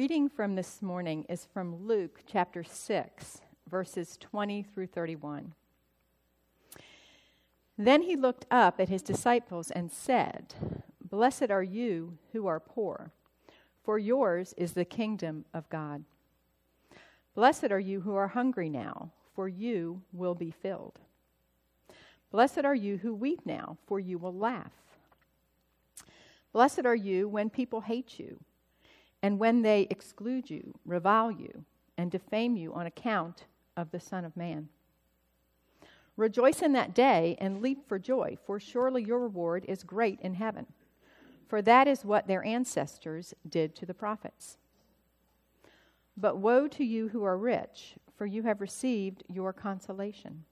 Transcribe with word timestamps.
Reading 0.00 0.30
from 0.30 0.54
this 0.54 0.80
morning 0.80 1.26
is 1.28 1.44
from 1.52 1.86
Luke 1.86 2.20
chapter 2.26 2.64
6, 2.64 3.42
verses 3.70 4.16
20 4.18 4.62
through 4.62 4.86
31. 4.86 5.52
Then 7.76 8.00
he 8.00 8.16
looked 8.16 8.46
up 8.50 8.80
at 8.80 8.88
his 8.88 9.02
disciples 9.02 9.70
and 9.70 9.92
said, 9.92 10.54
Blessed 11.04 11.50
are 11.50 11.62
you 11.62 12.16
who 12.32 12.46
are 12.46 12.58
poor, 12.58 13.10
for 13.84 13.98
yours 13.98 14.54
is 14.56 14.72
the 14.72 14.86
kingdom 14.86 15.44
of 15.52 15.68
God. 15.68 16.04
Blessed 17.34 17.70
are 17.70 17.78
you 17.78 18.00
who 18.00 18.14
are 18.14 18.28
hungry 18.28 18.70
now, 18.70 19.10
for 19.34 19.48
you 19.48 20.00
will 20.14 20.34
be 20.34 20.50
filled. 20.50 20.98
Blessed 22.30 22.64
are 22.64 22.74
you 22.74 22.96
who 22.96 23.14
weep 23.14 23.40
now, 23.44 23.76
for 23.86 24.00
you 24.00 24.16
will 24.16 24.34
laugh. 24.34 24.72
Blessed 26.54 26.86
are 26.86 26.96
you 26.96 27.28
when 27.28 27.50
people 27.50 27.82
hate 27.82 28.18
you 28.18 28.40
and 29.22 29.38
when 29.38 29.62
they 29.62 29.86
exclude 29.90 30.48
you, 30.48 30.74
revile 30.84 31.30
you, 31.30 31.64
and 31.98 32.10
defame 32.10 32.56
you 32.56 32.72
on 32.72 32.86
account 32.86 33.44
of 33.76 33.90
the 33.90 34.00
Son 34.00 34.24
of 34.24 34.36
Man. 34.36 34.68
Rejoice 36.16 36.62
in 36.62 36.72
that 36.72 36.94
day 36.94 37.36
and 37.40 37.62
leap 37.62 37.86
for 37.88 37.98
joy, 37.98 38.36
for 38.46 38.60
surely 38.60 39.02
your 39.02 39.20
reward 39.20 39.64
is 39.68 39.82
great 39.82 40.20
in 40.20 40.34
heaven. 40.34 40.66
For 41.48 41.62
that 41.62 41.88
is 41.88 42.04
what 42.04 42.26
their 42.26 42.44
ancestors 42.44 43.34
did 43.48 43.74
to 43.76 43.86
the 43.86 43.94
prophets. 43.94 44.58
But 46.16 46.36
woe 46.36 46.68
to 46.68 46.84
you 46.84 47.08
who 47.08 47.24
are 47.24 47.36
rich, 47.38 47.94
for 48.16 48.26
you 48.26 48.42
have 48.42 48.60
received 48.60 49.24
your 49.28 49.52
consolation. 49.52 50.44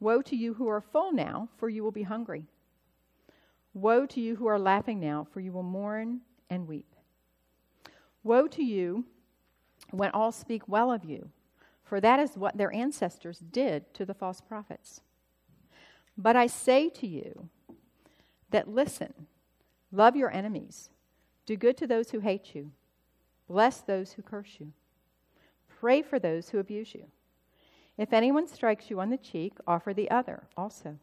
Woe 0.00 0.22
to 0.22 0.34
you 0.34 0.54
who 0.54 0.66
are 0.68 0.80
full 0.80 1.12
now, 1.12 1.48
for 1.56 1.68
you 1.68 1.84
will 1.84 1.92
be 1.92 2.02
hungry. 2.02 2.46
Woe 3.72 4.06
to 4.06 4.20
you 4.20 4.36
who 4.36 4.46
are 4.46 4.58
laughing 4.58 4.98
now, 4.98 5.26
for 5.30 5.40
you 5.40 5.52
will 5.52 5.62
mourn 5.62 6.20
and 6.48 6.66
weep. 6.66 6.89
Woe 8.22 8.46
to 8.48 8.62
you 8.62 9.04
when 9.90 10.10
all 10.10 10.32
speak 10.32 10.68
well 10.68 10.92
of 10.92 11.04
you, 11.04 11.30
for 11.82 12.00
that 12.00 12.20
is 12.20 12.36
what 12.36 12.56
their 12.56 12.72
ancestors 12.72 13.38
did 13.38 13.92
to 13.94 14.04
the 14.04 14.14
false 14.14 14.40
prophets. 14.40 15.00
But 16.16 16.36
I 16.36 16.46
say 16.46 16.88
to 16.90 17.06
you 17.06 17.48
that 18.50 18.68
listen, 18.68 19.14
love 19.90 20.16
your 20.16 20.30
enemies, 20.30 20.90
do 21.46 21.56
good 21.56 21.76
to 21.78 21.86
those 21.86 22.10
who 22.10 22.20
hate 22.20 22.54
you, 22.54 22.72
bless 23.48 23.80
those 23.80 24.12
who 24.12 24.22
curse 24.22 24.56
you, 24.58 24.72
pray 25.68 26.02
for 26.02 26.18
those 26.18 26.50
who 26.50 26.58
abuse 26.58 26.94
you. 26.94 27.06
If 27.96 28.12
anyone 28.12 28.46
strikes 28.46 28.90
you 28.90 29.00
on 29.00 29.10
the 29.10 29.16
cheek, 29.16 29.54
offer 29.66 29.92
the 29.92 30.10
other 30.10 30.44
also. 30.56 30.98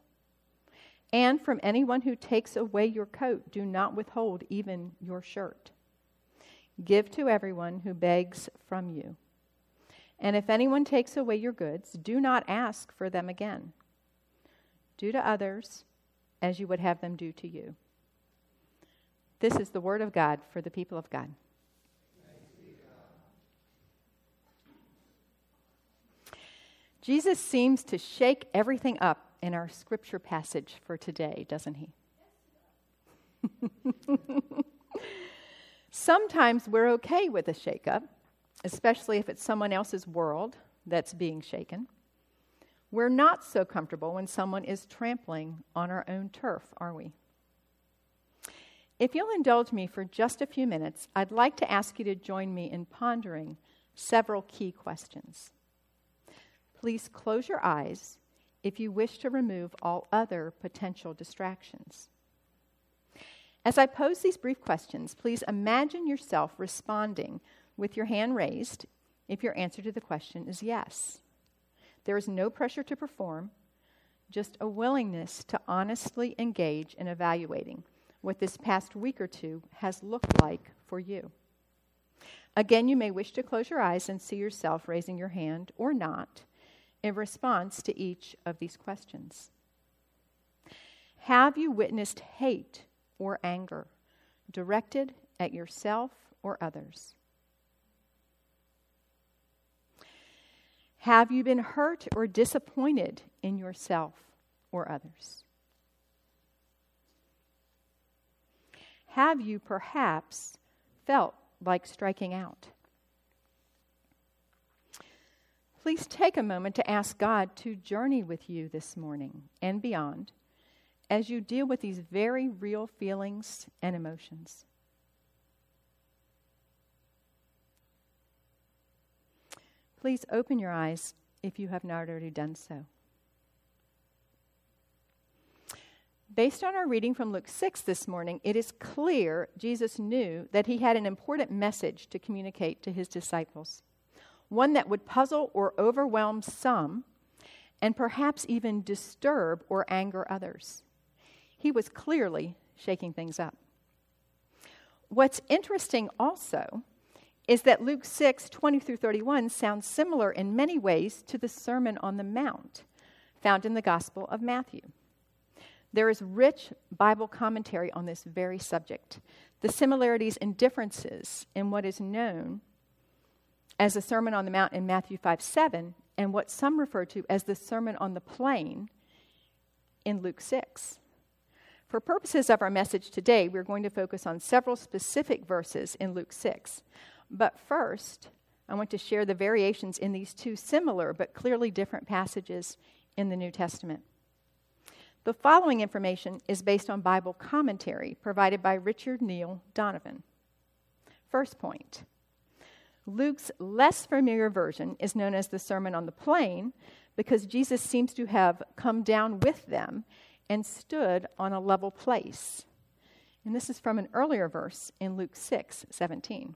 And 1.13 1.41
from 1.41 1.59
anyone 1.63 2.01
who 2.01 2.15
takes 2.15 2.55
away 2.55 2.85
your 2.85 3.05
coat, 3.05 3.51
do 3.51 3.65
not 3.65 3.95
withhold 3.95 4.43
even 4.49 4.91
your 4.99 5.21
shirt. 5.21 5.71
Give 6.83 7.09
to 7.11 7.27
everyone 7.27 7.79
who 7.79 7.93
begs 7.93 8.49
from 8.67 8.91
you. 8.91 9.15
And 10.19 10.35
if 10.35 10.49
anyone 10.49 10.85
takes 10.85 11.17
away 11.17 11.35
your 11.35 11.51
goods, 11.51 11.91
do 11.93 12.19
not 12.19 12.43
ask 12.47 12.95
for 12.95 13.09
them 13.09 13.29
again. 13.29 13.73
Do 14.97 15.11
to 15.11 15.27
others 15.27 15.85
as 16.41 16.59
you 16.59 16.67
would 16.67 16.79
have 16.79 17.01
them 17.01 17.15
do 17.15 17.31
to 17.33 17.47
you. 17.47 17.75
This 19.39 19.55
is 19.55 19.69
the 19.69 19.81
word 19.81 20.01
of 20.01 20.11
God 20.11 20.39
for 20.51 20.61
the 20.61 20.71
people 20.71 20.97
of 20.97 21.09
God. 21.09 21.29
Jesus 27.01 27.39
seems 27.39 27.83
to 27.85 27.97
shake 27.97 28.47
everything 28.53 28.97
up 28.99 29.31
in 29.41 29.53
our 29.53 29.69
scripture 29.69 30.19
passage 30.19 30.75
for 30.83 30.97
today, 30.97 31.45
doesn't 31.47 31.75
he? 31.75 31.93
Sometimes 35.99 36.69
we're 36.69 36.89
okay 36.89 37.27
with 37.27 37.47
a 37.47 37.53
shakeup, 37.53 38.03
especially 38.63 39.17
if 39.17 39.29
it's 39.29 39.43
someone 39.43 39.73
else's 39.73 40.07
world 40.07 40.55
that's 40.85 41.11
being 41.11 41.41
shaken. 41.41 41.87
We're 42.91 43.09
not 43.09 43.43
so 43.43 43.65
comfortable 43.65 44.13
when 44.13 44.27
someone 44.27 44.63
is 44.63 44.85
trampling 44.85 45.63
on 45.75 45.89
our 45.89 46.05
own 46.07 46.29
turf, 46.29 46.61
are 46.77 46.93
we? 46.93 47.13
If 48.99 49.15
you'll 49.15 49.33
indulge 49.35 49.71
me 49.71 49.87
for 49.87 50.05
just 50.05 50.39
a 50.39 50.45
few 50.45 50.67
minutes, 50.67 51.07
I'd 51.15 51.31
like 51.31 51.57
to 51.57 51.69
ask 51.69 51.97
you 51.97 52.05
to 52.05 52.15
join 52.15 52.53
me 52.53 52.71
in 52.71 52.85
pondering 52.85 53.57
several 53.95 54.43
key 54.43 54.71
questions. 54.71 55.49
Please 56.79 57.09
close 57.11 57.49
your 57.49 57.65
eyes 57.65 58.19
if 58.61 58.79
you 58.79 58.91
wish 58.91 59.17
to 59.17 59.31
remove 59.31 59.75
all 59.81 60.07
other 60.13 60.53
potential 60.61 61.15
distractions. 61.15 62.09
As 63.67 63.77
I 63.77 63.85
pose 63.85 64.19
these 64.19 64.37
brief 64.37 64.61
questions, 64.61 65.13
please 65.13 65.43
imagine 65.45 66.07
yourself 66.07 66.53
responding 66.57 67.41
with 67.75 67.97
your 67.97 68.05
hand 68.05 68.33
raised 68.33 68.85
if 69.27 69.43
your 69.43 69.57
answer 69.57 69.81
to 69.81 69.91
the 69.91 69.99
question 69.99 70.47
is 70.47 70.63
yes. 70.63 71.19
There 72.05 72.15
is 72.15 72.29
no 72.29 72.49
pressure 72.49 72.83
to 72.83 72.95
perform, 72.95 73.51
just 74.31 74.55
a 74.61 74.69
willingness 74.69 75.43
to 75.49 75.59
honestly 75.67 76.33
engage 76.39 76.93
in 76.93 77.09
evaluating 77.09 77.83
what 78.21 78.39
this 78.39 78.55
past 78.55 78.95
week 78.95 79.19
or 79.19 79.27
two 79.27 79.61
has 79.73 80.01
looked 80.01 80.41
like 80.41 80.71
for 80.85 81.01
you. 81.01 81.29
Again, 82.55 82.87
you 82.87 82.95
may 82.95 83.11
wish 83.11 83.33
to 83.33 83.43
close 83.43 83.69
your 83.69 83.81
eyes 83.81 84.07
and 84.07 84.21
see 84.21 84.37
yourself 84.37 84.87
raising 84.87 85.17
your 85.17 85.27
hand 85.27 85.73
or 85.75 85.93
not 85.93 86.43
in 87.03 87.15
response 87.15 87.81
to 87.81 87.99
each 87.99 88.33
of 88.45 88.59
these 88.59 88.77
questions. 88.77 89.51
Have 91.17 91.57
you 91.57 91.69
witnessed 91.69 92.21
hate 92.21 92.83
or 93.19 93.39
anger 93.43 93.87
directed 94.51 95.13
at 95.39 95.53
yourself 95.53 96.11
or 96.43 96.57
others? 96.61 97.15
Have 100.99 101.31
you 101.31 101.43
been 101.43 101.59
hurt 101.59 102.07
or 102.15 102.27
disappointed 102.27 103.21
in 103.41 103.57
yourself 103.57 104.13
or 104.71 104.91
others? 104.91 105.43
Have 109.07 109.41
you 109.41 109.57
perhaps 109.57 110.57
felt 111.05 111.33
like 111.63 111.87
striking 111.87 112.33
out? 112.33 112.67
Please 115.81 116.05
take 116.05 116.35
a 116.35 116.43
moment 116.43 116.75
to 116.75 116.89
ask 116.89 117.17
God 117.17 117.55
to 117.55 117.73
journey 117.73 118.21
with 118.21 118.49
you 118.49 118.67
this 118.67 118.97
morning 118.97 119.43
and 119.61 119.81
beyond 119.81 120.33
as 121.09 121.29
you 121.29 121.41
deal 121.41 121.65
with 121.65 121.81
these 121.81 121.99
very 121.99 122.49
real 122.49 122.87
feelings 122.87 123.67
and 123.81 123.95
emotions. 123.95 124.65
Please 129.99 130.25
open 130.31 130.59
your 130.59 130.71
eyes 130.71 131.13
if 131.41 131.57
you 131.57 131.69
have 131.69 131.83
not 131.83 132.09
already 132.09 132.29
done 132.29 132.55
so. 132.55 132.85
Based 136.35 136.63
on 136.63 136.75
our 136.75 136.87
reading 136.87 137.15
from 137.15 137.31
Luke 137.31 137.47
6 137.47 137.81
this 137.81 138.07
morning, 138.07 138.39
it 138.43 138.55
is 138.55 138.71
clear 138.71 139.49
Jesus 139.57 139.97
knew 139.97 140.47
that 140.51 140.67
he 140.67 140.77
had 140.77 140.95
an 140.95 141.05
important 141.05 141.49
message 141.49 142.07
to 142.09 142.19
communicate 142.19 142.83
to 142.83 142.91
his 142.91 143.07
disciples, 143.07 143.81
one 144.49 144.73
that 144.73 144.87
would 144.87 145.05
puzzle 145.05 145.49
or 145.53 145.73
overwhelm 145.79 146.43
some, 146.43 147.05
and 147.81 147.97
perhaps 147.97 148.45
even 148.47 148.83
disturb 148.83 149.63
or 149.67 149.85
anger 149.89 150.27
others 150.29 150.83
he 151.57 151.71
was 151.71 151.89
clearly 151.89 152.55
shaking 152.75 153.13
things 153.13 153.39
up. 153.39 153.55
What's 155.09 155.41
interesting 155.49 156.09
also 156.19 156.83
is 157.47 157.61
that 157.63 157.81
Luke 157.81 158.03
6, 158.03 158.49
20 158.49 158.79
through 158.79 158.97
31 158.97 159.49
sounds 159.49 159.87
similar 159.87 160.31
in 160.31 160.55
many 160.55 160.77
ways 160.77 161.23
to 161.27 161.37
the 161.37 161.47
Sermon 161.47 161.97
on 161.99 162.17
the 162.17 162.23
Mount 162.23 162.83
found 163.41 163.65
in 163.65 163.73
the 163.73 163.81
Gospel 163.81 164.25
of 164.29 164.41
Matthew. 164.41 164.81
There 165.93 166.09
is 166.09 166.21
rich 166.21 166.73
Bible 166.95 167.27
commentary 167.27 167.91
on 167.93 168.05
this 168.05 168.23
very 168.23 168.59
subject. 168.59 169.19
The 169.61 169.71
similarities 169.71 170.37
and 170.37 170.57
differences 170.57 171.45
in 171.55 171.71
what 171.71 171.85
is 171.85 171.99
known 171.99 172.61
as 173.79 173.93
the 173.93 174.01
Sermon 174.01 174.33
on 174.33 174.45
the 174.45 174.51
Mount 174.51 174.73
in 174.73 174.85
Matthew 174.85 175.17
5 175.17 175.41
7 175.41 175.95
and 176.17 176.33
what 176.33 176.51
some 176.51 176.79
refer 176.79 177.05
to 177.05 177.23
as 177.29 177.43
the 177.43 177.55
Sermon 177.55 177.95
on 177.97 178.13
the 178.13 178.21
Plain 178.21 178.89
in 180.03 180.21
Luke 180.21 180.41
6. 180.41 180.99
For 181.87 182.01
purposes 182.01 182.49
of 182.49 182.61
our 182.61 182.69
message 182.69 183.11
today, 183.11 183.47
we're 183.47 183.63
going 183.63 183.83
to 183.83 183.89
focus 183.89 184.27
on 184.27 184.41
several 184.41 184.75
specific 184.75 185.45
verses 185.45 185.95
in 185.95 186.13
Luke 186.13 186.33
6. 186.33 186.83
But 187.31 187.57
first, 187.57 188.27
I 188.67 188.75
want 188.75 188.89
to 188.89 188.97
share 188.97 189.23
the 189.23 189.33
variations 189.33 189.97
in 189.97 190.11
these 190.11 190.33
two 190.33 190.57
similar 190.57 191.13
but 191.13 191.33
clearly 191.33 191.71
different 191.71 192.05
passages 192.05 192.75
in 193.15 193.29
the 193.29 193.37
New 193.37 193.51
Testament. 193.51 194.01
The 195.23 195.33
following 195.33 195.79
information 195.79 196.41
is 196.47 196.61
based 196.61 196.89
on 196.89 196.99
Bible 196.99 197.31
commentary 197.31 198.17
provided 198.21 198.61
by 198.61 198.73
Richard 198.73 199.21
Niell 199.21 199.61
Donovan. 199.73 200.23
First 201.29 201.57
point 201.57 202.03
Luke's 203.05 203.49
less 203.59 204.05
familiar 204.05 204.49
version 204.49 204.97
is 204.99 205.15
known 205.15 205.33
as 205.33 205.47
the 205.47 205.59
Sermon 205.59 205.95
on 205.95 206.05
the 206.05 206.11
Plain 206.11 206.73
because 207.15 207.45
Jesus 207.45 207.81
seems 207.81 208.13
to 208.13 208.25
have 208.25 208.61
come 208.75 209.03
down 209.03 209.39
with 209.39 209.65
them 209.67 210.03
and 210.49 210.65
stood 210.65 211.27
on 211.37 211.53
a 211.53 211.59
level 211.59 211.91
place. 211.91 212.65
And 213.45 213.55
this 213.55 213.69
is 213.69 213.79
from 213.79 213.99
an 213.99 214.09
earlier 214.13 214.49
verse 214.49 214.91
in 214.99 215.17
Luke 215.17 215.35
6 215.35 215.85
17. 215.89 216.55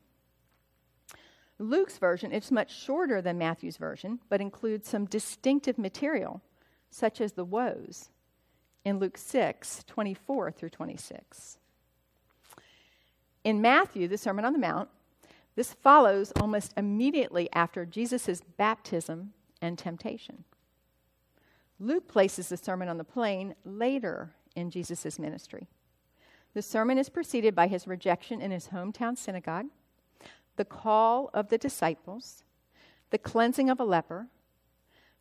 Luke's 1.60 1.98
version 2.00 2.32
is 2.32 2.52
much 2.52 2.76
shorter 2.76 3.22
than 3.22 3.38
Matthew's 3.38 3.78
version, 3.78 4.20
but 4.30 4.42
includes 4.42 4.90
some 4.90 5.06
distinctive 5.06 5.78
material, 5.78 6.42
such 6.90 7.22
as 7.22 7.34
the 7.34 7.46
woes, 7.46 8.10
in 8.84 9.00
Luke 9.00 9.18
6 9.18 9.84
24 9.86 10.52
through 10.52 10.70
26. 10.70 11.58
In 13.44 13.62
Matthew, 13.62 14.08
the 14.08 14.18
Sermon 14.18 14.46
on 14.46 14.54
the 14.54 14.60
Mount, 14.60 14.90
this 15.56 15.74
follows 15.74 16.32
almost 16.40 16.74
immediately 16.78 17.50
after 17.54 17.86
Jesus' 17.86 18.42
baptism 18.58 19.34
and 19.62 19.78
temptation. 19.78 20.44
Luke 21.82 22.08
places 22.08 22.50
the 22.50 22.58
Sermon 22.58 22.88
on 22.88 23.00
the 23.00 23.04
Plain 23.04 23.56
later 23.66 24.36
in 24.56 24.70
Jesus' 24.70 25.18
ministry. 25.18 25.68
The 26.54 26.62
sermon 26.62 27.00
is 27.00 27.10
preceded 27.10 27.56
by 27.56 27.66
his 27.66 27.88
rejection 27.88 28.40
in 28.40 28.52
his 28.52 28.68
hometown 28.68 29.18
synagogue, 29.18 29.66
the 30.58 30.66
call 30.66 31.32
of 31.34 31.50
the 31.50 31.58
disciples, 31.58 32.44
the 33.10 33.18
cleansing 33.18 33.68
of 33.68 33.80
a 33.80 33.84
leper, 33.84 34.28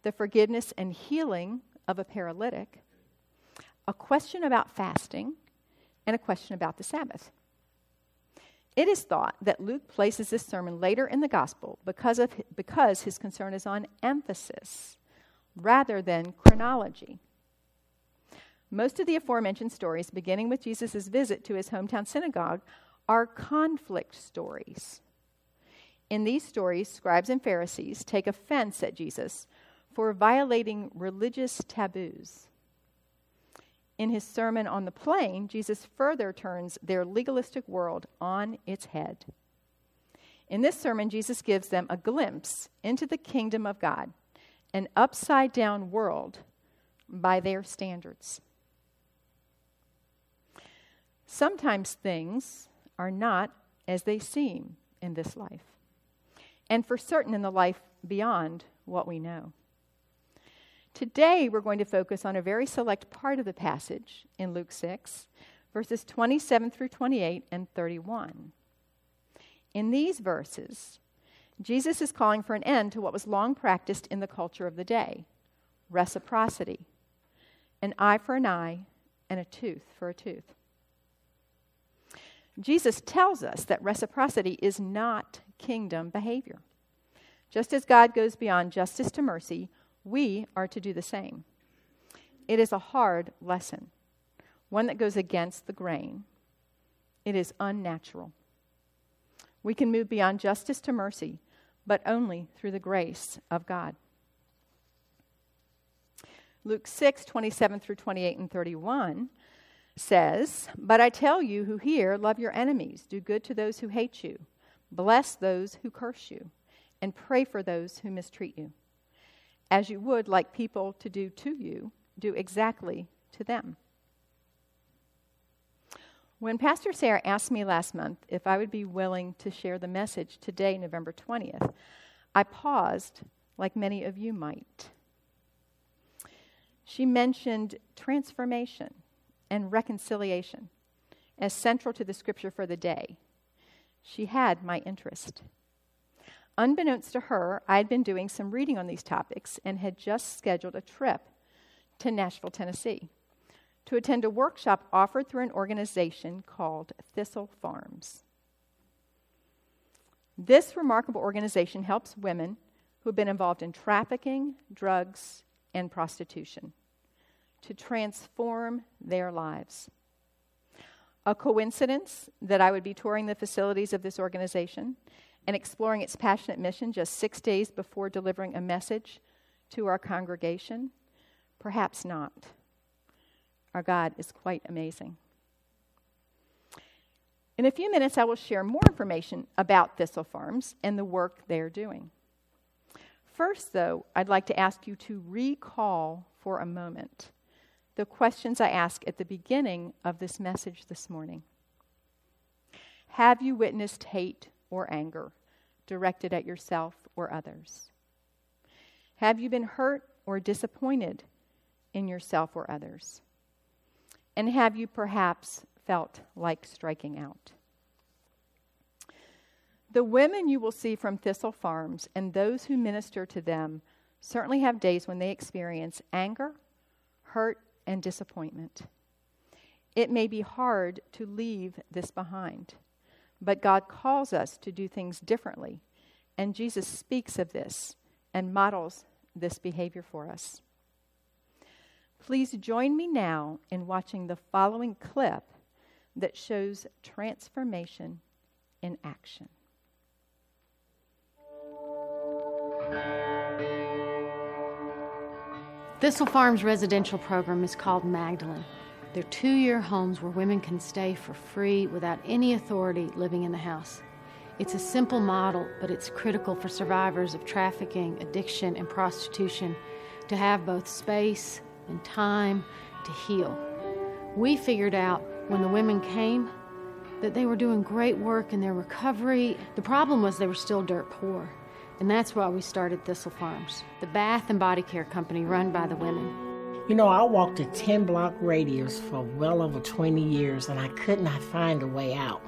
the 0.02 0.12
forgiveness 0.12 0.74
and 0.76 0.92
healing 0.92 1.62
of 1.88 1.98
a 1.98 2.04
paralytic, 2.04 2.84
a 3.88 3.94
question 3.94 4.44
about 4.44 4.70
fasting, 4.70 5.36
and 6.06 6.14
a 6.14 6.18
question 6.18 6.54
about 6.54 6.76
the 6.76 6.84
Sabbath. 6.84 7.30
It 8.76 8.86
is 8.86 9.02
thought 9.02 9.34
that 9.40 9.60
Luke 9.60 9.88
places 9.88 10.28
this 10.28 10.44
sermon 10.44 10.78
later 10.78 11.06
in 11.06 11.20
the 11.20 11.28
gospel 11.28 11.78
because, 11.86 12.18
of, 12.18 12.30
because 12.54 13.02
his 13.02 13.16
concern 13.16 13.54
is 13.54 13.66
on 13.66 13.86
emphasis 14.02 14.98
rather 15.62 16.02
than 16.02 16.32
chronology. 16.32 17.18
Most 18.70 19.00
of 19.00 19.06
the 19.06 19.16
aforementioned 19.16 19.72
stories, 19.72 20.10
beginning 20.10 20.48
with 20.48 20.62
Jesus' 20.62 21.08
visit 21.08 21.44
to 21.44 21.54
his 21.54 21.70
hometown 21.70 22.06
synagogue, 22.06 22.60
are 23.08 23.26
conflict 23.26 24.14
stories. 24.14 25.00
In 26.08 26.24
these 26.24 26.44
stories, 26.44 26.88
scribes 26.88 27.28
and 27.28 27.42
Pharisees 27.42 28.04
take 28.04 28.26
offense 28.26 28.82
at 28.82 28.94
Jesus 28.94 29.46
for 29.92 30.12
violating 30.12 30.90
religious 30.94 31.62
taboos. 31.66 32.46
In 33.98 34.10
his 34.10 34.24
Sermon 34.24 34.66
on 34.66 34.84
the 34.84 34.92
Plain, 34.92 35.48
Jesus 35.48 35.86
further 35.96 36.32
turns 36.32 36.78
their 36.82 37.04
legalistic 37.04 37.68
world 37.68 38.06
on 38.20 38.58
its 38.66 38.86
head. 38.86 39.26
In 40.48 40.62
this 40.62 40.78
sermon, 40.78 41.10
Jesus 41.10 41.42
gives 41.42 41.68
them 41.68 41.86
a 41.90 41.96
glimpse 41.96 42.68
into 42.82 43.06
the 43.06 43.18
kingdom 43.18 43.66
of 43.66 43.78
God, 43.78 44.12
an 44.72 44.88
upside 44.96 45.52
down 45.52 45.90
world 45.90 46.38
by 47.08 47.40
their 47.40 47.62
standards. 47.62 48.40
Sometimes 51.26 51.94
things 51.94 52.68
are 52.98 53.10
not 53.10 53.50
as 53.86 54.02
they 54.02 54.18
seem 54.18 54.76
in 55.00 55.14
this 55.14 55.36
life, 55.36 55.64
and 56.68 56.86
for 56.86 56.98
certain 56.98 57.34
in 57.34 57.42
the 57.42 57.50
life 57.50 57.80
beyond 58.06 58.64
what 58.84 59.06
we 59.06 59.18
know. 59.18 59.52
Today, 60.92 61.48
we're 61.48 61.60
going 61.60 61.78
to 61.78 61.84
focus 61.84 62.24
on 62.24 62.36
a 62.36 62.42
very 62.42 62.66
select 62.66 63.10
part 63.10 63.38
of 63.38 63.44
the 63.44 63.52
passage 63.52 64.26
in 64.38 64.52
Luke 64.52 64.72
6, 64.72 65.28
verses 65.72 66.04
27 66.04 66.70
through 66.70 66.88
28 66.88 67.44
and 67.50 67.72
31. 67.74 68.52
In 69.72 69.90
these 69.90 70.18
verses, 70.18 70.98
Jesus 71.60 72.00
is 72.00 72.12
calling 72.12 72.42
for 72.42 72.54
an 72.54 72.62
end 72.64 72.92
to 72.92 73.00
what 73.00 73.12
was 73.12 73.26
long 73.26 73.54
practiced 73.54 74.06
in 74.06 74.20
the 74.20 74.26
culture 74.26 74.66
of 74.66 74.76
the 74.76 74.84
day 74.84 75.24
reciprocity, 75.90 76.86
an 77.82 77.92
eye 77.98 78.16
for 78.16 78.36
an 78.36 78.46
eye, 78.46 78.78
and 79.28 79.40
a 79.40 79.44
tooth 79.44 79.82
for 79.98 80.08
a 80.08 80.14
tooth. 80.14 80.54
Jesus 82.60 83.02
tells 83.04 83.42
us 83.42 83.64
that 83.64 83.82
reciprocity 83.82 84.58
is 84.62 84.78
not 84.78 85.40
kingdom 85.58 86.10
behavior. 86.10 86.60
Just 87.50 87.72
as 87.72 87.84
God 87.84 88.14
goes 88.14 88.36
beyond 88.36 88.72
justice 88.72 89.10
to 89.12 89.22
mercy, 89.22 89.68
we 90.04 90.46
are 90.54 90.68
to 90.68 90.80
do 90.80 90.92
the 90.92 91.02
same. 91.02 91.44
It 92.46 92.58
is 92.58 92.72
a 92.72 92.78
hard 92.78 93.32
lesson, 93.40 93.90
one 94.68 94.86
that 94.86 94.98
goes 94.98 95.16
against 95.16 95.66
the 95.66 95.72
grain. 95.72 96.24
It 97.24 97.34
is 97.34 97.54
unnatural. 97.60 98.32
We 99.62 99.74
can 99.74 99.90
move 99.90 100.08
beyond 100.08 100.40
justice 100.40 100.80
to 100.82 100.92
mercy, 100.92 101.38
but 101.90 102.02
only 102.06 102.46
through 102.54 102.70
the 102.70 102.78
grace 102.78 103.40
of 103.50 103.66
God. 103.66 103.96
Luke 106.62 106.86
6, 106.86 107.24
27 107.24 107.80
through 107.80 107.96
28 107.96 108.38
and 108.38 108.48
31 108.48 109.28
says, 109.96 110.68
But 110.78 111.00
I 111.00 111.08
tell 111.08 111.42
you 111.42 111.64
who 111.64 111.78
hear, 111.78 112.16
love 112.16 112.38
your 112.38 112.56
enemies, 112.56 113.08
do 113.08 113.20
good 113.20 113.42
to 113.42 113.54
those 113.54 113.80
who 113.80 113.88
hate 113.88 114.22
you, 114.22 114.38
bless 114.92 115.34
those 115.34 115.78
who 115.82 115.90
curse 115.90 116.30
you, 116.30 116.50
and 117.02 117.12
pray 117.12 117.42
for 117.42 117.60
those 117.60 117.98
who 117.98 118.12
mistreat 118.12 118.56
you 118.56 118.70
as 119.68 119.90
you 119.90 119.98
would 119.98 120.28
like 120.28 120.52
people 120.52 120.92
to 120.92 121.08
do 121.08 121.28
to 121.28 121.56
you, 121.56 121.90
do 122.20 122.34
exactly 122.34 123.08
to 123.32 123.42
them. 123.42 123.76
When 126.40 126.56
Pastor 126.56 126.94
Sarah 126.94 127.20
asked 127.22 127.50
me 127.50 127.66
last 127.66 127.94
month 127.94 128.24
if 128.26 128.46
I 128.46 128.56
would 128.56 128.70
be 128.70 128.86
willing 128.86 129.34
to 129.40 129.50
share 129.50 129.78
the 129.78 129.86
message 129.86 130.38
today, 130.38 130.78
November 130.78 131.12
20th, 131.12 131.74
I 132.34 132.44
paused 132.44 133.20
like 133.58 133.76
many 133.76 134.04
of 134.04 134.16
you 134.16 134.32
might. 134.32 134.88
She 136.82 137.04
mentioned 137.04 137.74
transformation 137.94 138.94
and 139.50 139.70
reconciliation 139.70 140.70
as 141.38 141.52
central 141.52 141.92
to 141.92 142.04
the 142.04 142.14
scripture 142.14 142.50
for 142.50 142.64
the 142.64 142.76
day. 142.76 143.18
She 144.02 144.24
had 144.24 144.64
my 144.64 144.78
interest. 144.78 145.42
Unbeknownst 146.56 147.12
to 147.12 147.20
her, 147.20 147.60
I 147.68 147.76
had 147.76 147.88
been 147.90 148.02
doing 148.02 148.30
some 148.30 148.50
reading 148.50 148.78
on 148.78 148.86
these 148.86 149.02
topics 149.02 149.60
and 149.62 149.80
had 149.80 149.98
just 149.98 150.38
scheduled 150.38 150.74
a 150.74 150.80
trip 150.80 151.20
to 151.98 152.10
Nashville, 152.10 152.50
Tennessee, 152.50 153.10
to 153.90 153.96
attend 153.96 154.24
a 154.24 154.30
workshop 154.30 154.86
offered 154.92 155.28
through 155.28 155.42
an 155.42 155.50
organization 155.50 156.44
called 156.46 156.92
Thistle 157.12 157.50
Farms. 157.60 158.22
This 160.38 160.76
remarkable 160.76 161.20
organization 161.20 161.82
helps 161.82 162.16
women 162.16 162.56
who 163.00 163.10
have 163.10 163.16
been 163.16 163.26
involved 163.26 163.62
in 163.64 163.72
trafficking, 163.72 164.54
drugs, 164.72 165.42
and 165.74 165.90
prostitution 165.90 166.72
to 167.62 167.74
transform 167.74 168.82
their 169.00 169.32
lives. 169.32 169.90
A 171.26 171.34
coincidence 171.34 172.30
that 172.40 172.60
I 172.60 172.70
would 172.70 172.84
be 172.84 172.94
touring 172.94 173.26
the 173.26 173.34
facilities 173.34 173.92
of 173.92 174.04
this 174.04 174.20
organization 174.20 174.94
and 175.48 175.56
exploring 175.56 176.00
its 176.00 176.14
passionate 176.14 176.60
mission 176.60 176.92
just 176.92 177.14
six 177.14 177.40
days 177.40 177.72
before 177.72 178.08
delivering 178.08 178.54
a 178.54 178.60
message 178.60 179.20
to 179.72 179.86
our 179.86 179.98
congregation? 179.98 180.90
Perhaps 181.58 182.04
not. 182.04 182.32
Our 183.74 183.82
God 183.82 184.14
is 184.18 184.32
quite 184.32 184.62
amazing. 184.68 185.16
In 187.56 187.66
a 187.66 187.70
few 187.70 187.90
minutes, 187.90 188.16
I 188.16 188.24
will 188.24 188.36
share 188.36 188.64
more 188.64 188.80
information 188.88 189.46
about 189.58 189.96
Thistle 189.96 190.24
Farms 190.24 190.74
and 190.82 190.98
the 190.98 191.04
work 191.04 191.42
they're 191.46 191.68
doing. 191.68 192.10
First, 193.34 193.72
though, 193.72 194.06
I'd 194.16 194.28
like 194.28 194.46
to 194.46 194.58
ask 194.58 194.86
you 194.86 194.96
to 194.96 195.22
recall 195.28 196.26
for 196.38 196.58
a 196.58 196.66
moment 196.66 197.30
the 197.96 198.06
questions 198.06 198.60
I 198.60 198.70
asked 198.70 199.04
at 199.06 199.18
the 199.18 199.24
beginning 199.24 199.92
of 200.04 200.18
this 200.18 200.40
message 200.40 200.86
this 200.86 201.10
morning. 201.10 201.42
Have 203.08 203.42
you 203.42 203.54
witnessed 203.54 204.04
hate 204.04 204.48
or 204.70 204.90
anger 204.92 205.32
directed 205.86 206.32
at 206.32 206.46
yourself 206.46 206.94
or 207.16 207.32
others? 207.32 207.90
Have 209.16 209.38
you 209.38 209.50
been 209.50 209.64
hurt 209.64 210.02
or 210.24 210.40
disappointed 210.40 211.24
in 211.92 212.08
yourself 212.08 212.50
or 212.54 212.70
others? 212.70 213.20
And 214.36 214.50
have 214.50 214.76
you 214.76 214.86
perhaps 214.86 215.66
felt 215.86 216.20
like 216.36 216.64
striking 216.64 217.18
out? 217.18 217.52
The 219.92 220.04
women 220.04 220.48
you 220.48 220.60
will 220.60 220.72
see 220.72 220.94
from 220.94 221.16
Thistle 221.16 221.50
Farms 221.50 222.08
and 222.14 222.32
those 222.32 222.66
who 222.66 222.76
minister 222.76 223.26
to 223.26 223.40
them 223.40 223.82
certainly 224.20 224.60
have 224.60 224.78
days 224.78 225.08
when 225.08 225.18
they 225.18 225.30
experience 225.30 226.00
anger, 226.12 226.52
hurt, 227.22 227.58
and 227.86 228.02
disappointment. 228.02 228.82
It 229.96 230.10
may 230.10 230.28
be 230.28 230.42
hard 230.42 231.00
to 231.12 231.26
leave 231.26 231.80
this 231.90 232.12
behind, 232.12 232.74
but 233.42 233.62
God 233.62 233.88
calls 233.88 234.32
us 234.32 234.56
to 234.58 234.70
do 234.70 234.86
things 234.86 235.18
differently, 235.18 235.80
and 236.38 236.54
Jesus 236.54 236.86
speaks 236.86 237.38
of 237.38 237.52
this 237.52 237.96
and 238.32 238.54
models 238.54 239.04
this 239.34 239.58
behavior 239.58 240.02
for 240.02 240.30
us. 240.30 240.62
Please 242.24 242.52
join 242.52 242.96
me 242.96 243.08
now 243.08 243.58
in 243.70 243.86
watching 243.86 244.26
the 244.26 244.36
following 244.36 244.94
clip 244.94 245.44
that 246.16 246.36
shows 246.36 246.86
transformation 247.02 248.20
in 248.82 248.98
action. 249.02 249.48
Thistle 256.00 256.26
Farms 256.26 256.64
residential 256.64 257.18
program 257.18 257.64
is 257.64 257.74
called 257.74 258.04
Magdalene. 258.04 258.64
They're 259.12 259.22
two 259.24 259.50
year 259.50 259.80
homes 259.80 260.22
where 260.22 260.30
women 260.30 260.60
can 260.60 260.78
stay 260.78 261.14
for 261.14 261.34
free 261.34 261.86
without 261.86 262.20
any 262.24 262.54
authority 262.54 263.08
living 263.16 263.42
in 263.42 263.52
the 263.52 263.58
house. 263.58 264.02
It's 264.58 264.74
a 264.74 264.78
simple 264.78 265.20
model, 265.20 265.66
but 265.80 265.90
it's 265.90 266.10
critical 266.10 266.54
for 266.54 266.68
survivors 266.68 267.34
of 267.34 267.44
trafficking, 267.44 268.20
addiction, 268.22 268.76
and 268.76 268.88
prostitution 268.88 269.74
to 270.28 270.36
have 270.36 270.64
both 270.64 270.86
space 270.86 271.60
and 271.88 272.02
time 272.04 272.64
to 273.04 273.12
heal. 273.12 273.56
We 274.36 274.56
figured 274.56 274.94
out 274.94 275.22
when 275.48 275.62
the 275.62 275.68
women 275.68 276.00
came 276.00 276.48
that 277.20 277.34
they 277.34 277.46
were 277.46 277.56
doing 277.56 277.82
great 277.82 278.16
work 278.16 278.52
in 278.52 278.60
their 278.60 278.72
recovery. 278.72 279.56
The 279.76 279.82
problem 279.82 280.22
was 280.22 280.38
they 280.38 280.46
were 280.46 280.54
still 280.54 280.82
dirt 280.82 281.10
poor. 281.10 281.48
And 282.00 282.10
that's 282.10 282.34
why 282.34 282.48
we 282.48 282.62
started 282.62 283.04
Thistle 283.04 283.30
Farms, 283.30 283.82
the 284.00 284.06
bath 284.06 284.48
and 284.48 284.58
body 284.58 284.80
care 284.82 285.04
company 285.04 285.44
run 285.44 285.70
by 285.70 285.86
the 285.86 285.96
women. 285.96 286.34
You 286.88 286.94
know, 286.94 287.08
I 287.08 287.22
walked 287.22 287.60
a 287.60 287.66
10 287.66 288.04
block 288.04 288.34
radius 288.40 288.98
for 288.98 289.22
well 289.22 289.60
over 289.60 289.80
20 289.80 290.22
years 290.22 290.68
and 290.68 290.80
I 290.80 290.88
could 290.88 291.20
not 291.20 291.42
find 291.42 291.82
a 291.82 291.86
way 291.86 292.14
out. 292.14 292.42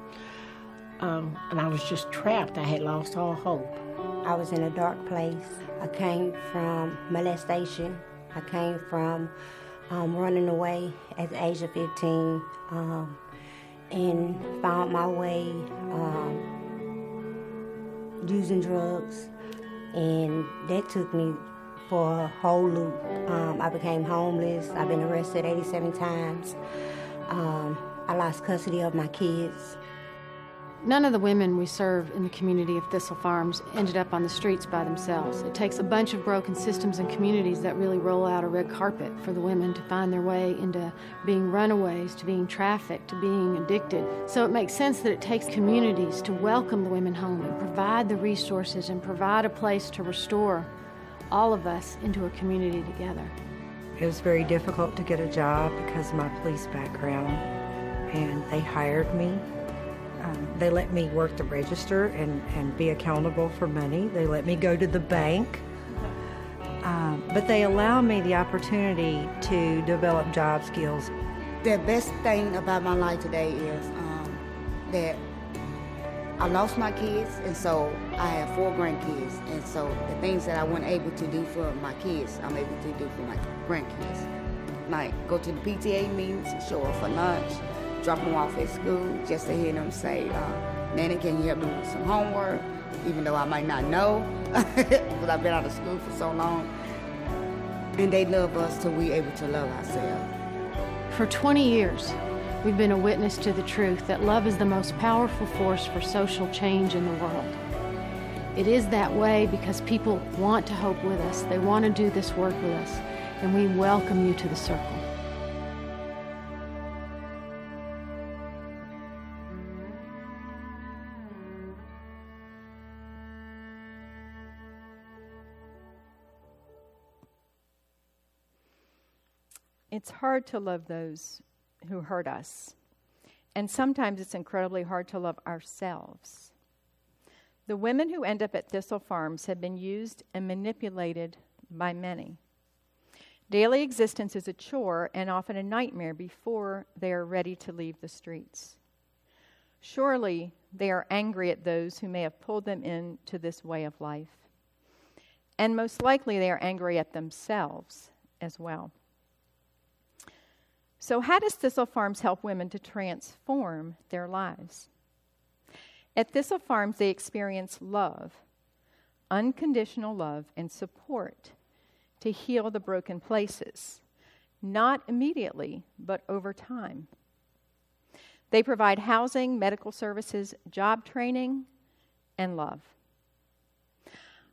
Um, 0.99 1.37
and 1.51 1.59
I 1.59 1.67
was 1.67 1.83
just 1.83 2.11
trapped. 2.11 2.57
I 2.57 2.63
had 2.63 2.81
lost 2.81 3.15
all 3.15 3.35
hope. 3.35 3.77
I 4.25 4.33
was 4.35 4.51
in 4.51 4.63
a 4.63 4.69
dark 4.71 5.05
place. 5.05 5.45
I 5.81 5.87
came 5.87 6.33
from 6.51 6.97
molestation. 7.11 7.97
I 8.35 8.41
came 8.41 8.79
from 8.89 9.29
um, 9.89 10.15
running 10.15 10.47
away 10.49 10.91
at 11.17 11.29
the 11.29 11.43
age 11.43 11.61
of 11.61 11.71
15 11.73 12.41
um, 12.71 13.17
and 13.91 14.61
found 14.61 14.91
my 14.91 15.07
way 15.07 15.51
um, 15.91 16.39
using 18.27 18.61
drugs 18.61 19.29
and 19.93 20.45
that 20.67 20.89
took 20.89 21.13
me 21.13 21.33
for 21.89 22.21
a 22.21 22.27
whole 22.27 22.67
loop. 22.67 22.95
Um, 23.27 23.61
I 23.61 23.69
became 23.69 24.03
homeless. 24.03 24.69
I've 24.71 24.87
been 24.87 25.03
arrested 25.03 25.45
87 25.45 25.91
times. 25.93 26.55
Um, 27.29 27.77
I 28.07 28.15
lost 28.15 28.43
custody 28.43 28.81
of 28.81 28.95
my 28.95 29.07
kids. 29.07 29.77
None 30.85 31.05
of 31.05 31.13
the 31.13 31.19
women 31.19 31.57
we 31.57 31.65
serve 31.65 32.11
in 32.11 32.23
the 32.23 32.29
community 32.29 32.75
of 32.75 32.85
Thistle 32.91 33.15
Farms 33.15 33.61
ended 33.73 33.95
up 33.95 34.13
on 34.13 34.21
the 34.21 34.27
streets 34.27 34.65
by 34.65 34.83
themselves. 34.83 35.41
It 35.43 35.53
takes 35.53 35.79
a 35.79 35.83
bunch 35.83 36.13
of 36.13 36.25
broken 36.25 36.53
systems 36.53 36.99
and 36.99 37.09
communities 37.09 37.61
that 37.61 37.77
really 37.77 37.99
roll 37.99 38.25
out 38.25 38.43
a 38.43 38.47
red 38.47 38.69
carpet 38.69 39.13
for 39.23 39.31
the 39.31 39.39
women 39.39 39.73
to 39.75 39.81
find 39.83 40.11
their 40.11 40.21
way 40.21 40.57
into 40.59 40.91
being 41.25 41.49
runaways, 41.49 42.15
to 42.15 42.25
being 42.25 42.45
trafficked, 42.45 43.07
to 43.11 43.21
being 43.21 43.55
addicted. 43.63 44.05
So 44.29 44.43
it 44.43 44.51
makes 44.51 44.73
sense 44.73 44.99
that 44.99 45.13
it 45.13 45.21
takes 45.21 45.45
communities 45.45 46.21
to 46.23 46.33
welcome 46.33 46.83
the 46.83 46.89
women 46.89 47.15
home 47.15 47.41
and 47.43 47.57
provide 47.59 48.09
the 48.09 48.17
resources 48.17 48.89
and 48.89 49.01
provide 49.01 49.45
a 49.45 49.49
place 49.49 49.89
to 49.91 50.03
restore 50.03 50.67
all 51.31 51.53
of 51.53 51.65
us 51.65 51.97
into 52.03 52.25
a 52.25 52.29
community 52.31 52.83
together. 52.91 53.31
It 54.01 54.05
was 54.05 54.19
very 54.19 54.43
difficult 54.43 54.97
to 54.97 55.03
get 55.03 55.21
a 55.21 55.27
job 55.27 55.71
because 55.85 56.09
of 56.09 56.15
my 56.15 56.27
police 56.41 56.67
background, 56.67 57.31
and 58.13 58.43
they 58.51 58.59
hired 58.59 59.15
me 59.15 59.39
um, 60.23 60.47
they 60.57 60.69
let 60.69 60.93
me 60.93 61.09
work 61.09 61.35
the 61.35 61.43
register 61.43 62.05
and, 62.05 62.41
and 62.55 62.75
be 62.77 62.89
accountable 62.89 63.49
for 63.49 63.67
money. 63.67 64.07
They 64.07 64.25
let 64.25 64.45
me 64.45 64.55
go 64.55 64.77
to 64.77 64.87
the 64.87 64.99
bank. 64.99 65.59
Um, 66.83 67.23
but 67.33 67.47
they 67.47 67.63
allow 67.63 68.01
me 68.01 68.21
the 68.21 68.35
opportunity 68.35 69.27
to 69.41 69.81
develop 69.83 70.31
job 70.33 70.63
skills. 70.63 71.09
The 71.63 71.77
best 71.85 72.13
thing 72.23 72.55
about 72.55 72.83
my 72.83 72.93
life 72.93 73.21
today 73.21 73.51
is 73.51 73.85
um, 73.87 74.37
that 74.91 75.15
I 76.39 76.47
lost 76.47 76.77
my 76.77 76.91
kids, 76.91 77.39
and 77.45 77.55
so 77.55 77.95
I 78.17 78.27
have 78.27 78.53
four 78.55 78.71
grandkids. 78.71 79.39
And 79.49 79.65
so 79.65 79.87
the 80.09 80.15
things 80.15 80.45
that 80.45 80.57
I 80.57 80.63
wasn't 80.63 80.87
able 80.87 81.11
to 81.11 81.27
do 81.27 81.45
for 81.47 81.71
my 81.75 81.93
kids, 81.95 82.39
I'm 82.43 82.57
able 82.57 82.81
to 82.81 82.91
do 82.93 83.09
for 83.15 83.21
my 83.21 83.37
grandkids. 83.67 84.27
Like 84.89 85.13
go 85.27 85.37
to 85.37 85.51
the 85.51 85.59
PTA 85.59 86.13
meetings, 86.13 86.49
show 86.67 86.83
up 86.83 86.95
for 86.97 87.07
lunch, 87.07 87.53
drop 88.03 88.19
them 88.19 88.35
off 88.35 88.57
at 88.57 88.69
school 88.69 89.17
just 89.25 89.47
to 89.47 89.53
hear 89.53 89.71
them 89.73 89.89
say, 89.89 90.29
uh, 90.29 90.95
Nanny, 90.95 91.15
can 91.15 91.37
you 91.41 91.47
help 91.47 91.59
me 91.59 91.65
with 91.65 91.87
some 91.89 92.03
homework? 92.03 92.61
Even 93.07 93.23
though 93.23 93.35
I 93.35 93.45
might 93.45 93.65
not 93.65 93.85
know, 93.85 94.25
because 94.75 95.29
I've 95.29 95.41
been 95.41 95.53
out 95.53 95.65
of 95.65 95.71
school 95.71 95.97
for 95.99 96.11
so 96.11 96.31
long. 96.31 96.67
And 97.97 98.11
they 98.11 98.25
love 98.25 98.57
us 98.57 98.81
till 98.81 98.91
we're 98.91 99.13
able 99.13 99.31
to 99.33 99.47
love 99.47 99.69
ourselves. 99.71 100.33
For 101.15 101.25
20 101.27 101.67
years, 101.67 102.13
we've 102.65 102.77
been 102.77 102.91
a 102.91 102.97
witness 102.97 103.37
to 103.37 103.53
the 103.53 103.63
truth 103.63 104.05
that 104.07 104.23
love 104.23 104.47
is 104.47 104.57
the 104.57 104.65
most 104.65 104.97
powerful 104.97 105.47
force 105.47 105.85
for 105.87 106.01
social 106.01 106.49
change 106.49 106.95
in 106.95 107.05
the 107.05 107.23
world. 107.23 107.55
It 108.57 108.67
is 108.67 108.87
that 108.89 109.11
way 109.13 109.47
because 109.47 109.81
people 109.81 110.17
want 110.37 110.67
to 110.67 110.73
hope 110.73 111.01
with 111.03 111.19
us. 111.21 111.43
They 111.43 111.57
want 111.57 111.85
to 111.85 111.91
do 111.91 112.09
this 112.09 112.33
work 112.33 112.55
with 112.61 112.73
us. 112.73 112.99
And 113.41 113.53
we 113.55 113.67
welcome 113.75 114.27
you 114.27 114.33
to 114.35 114.47
the 114.47 114.55
circle. 114.55 115.12
It's 130.03 130.11
hard 130.11 130.45
to 130.47 130.59
love 130.59 130.87
those 130.87 131.41
who 131.87 132.01
hurt 132.01 132.27
us. 132.27 132.75
And 133.55 133.71
sometimes 133.71 134.19
it's 134.19 134.35
incredibly 134.35 134.83
hard 134.83 135.07
to 135.07 135.19
love 135.19 135.39
ourselves. 135.47 136.51
The 137.67 137.77
women 137.77 138.09
who 138.09 138.25
end 138.25 138.43
up 138.43 138.53
at 138.53 138.69
Thistle 138.69 138.99
Farms 138.99 139.45
have 139.45 139.61
been 139.61 139.77
used 139.77 140.23
and 140.33 140.45
manipulated 140.45 141.37
by 141.71 141.93
many. 141.93 142.35
Daily 143.49 143.81
existence 143.81 144.35
is 144.35 144.49
a 144.49 144.51
chore 144.51 145.09
and 145.13 145.29
often 145.29 145.55
a 145.55 145.63
nightmare 145.63 146.13
before 146.13 146.85
they 146.99 147.13
are 147.13 147.25
ready 147.25 147.55
to 147.55 147.71
leave 147.71 148.01
the 148.01 148.09
streets. 148.09 148.75
Surely 149.79 150.51
they 150.73 150.91
are 150.91 151.07
angry 151.11 151.49
at 151.49 151.63
those 151.63 151.99
who 151.99 152.09
may 152.09 152.23
have 152.23 152.41
pulled 152.41 152.65
them 152.65 152.83
into 152.83 153.39
this 153.39 153.63
way 153.63 153.85
of 153.85 154.01
life. 154.01 154.49
And 155.57 155.77
most 155.77 156.01
likely 156.01 156.39
they 156.39 156.51
are 156.51 156.59
angry 156.61 156.99
at 156.99 157.13
themselves 157.13 158.11
as 158.41 158.59
well. 158.59 158.91
So, 161.05 161.19
how 161.19 161.37
does 161.37 161.55
Thistle 161.55 161.85
Farms 161.85 162.21
help 162.21 162.45
women 162.45 162.69
to 162.69 162.79
transform 162.79 163.97
their 164.07 164.25
lives? 164.25 164.87
At 166.15 166.31
Thistle 166.31 166.59
Farms, 166.59 166.95
they 166.95 167.09
experience 167.09 167.79
love, 167.81 168.31
unconditional 169.29 170.15
love, 170.15 170.45
and 170.55 170.71
support 170.71 171.51
to 172.21 172.31
heal 172.31 172.71
the 172.71 172.79
broken 172.79 173.19
places, 173.19 173.99
not 174.61 175.03
immediately, 175.09 175.83
but 175.99 176.23
over 176.29 176.53
time. 176.53 177.09
They 178.51 178.63
provide 178.63 178.99
housing, 178.99 179.59
medical 179.59 179.91
services, 179.91 180.55
job 180.71 181.03
training, 181.03 181.65
and 182.37 182.55
love. 182.55 182.79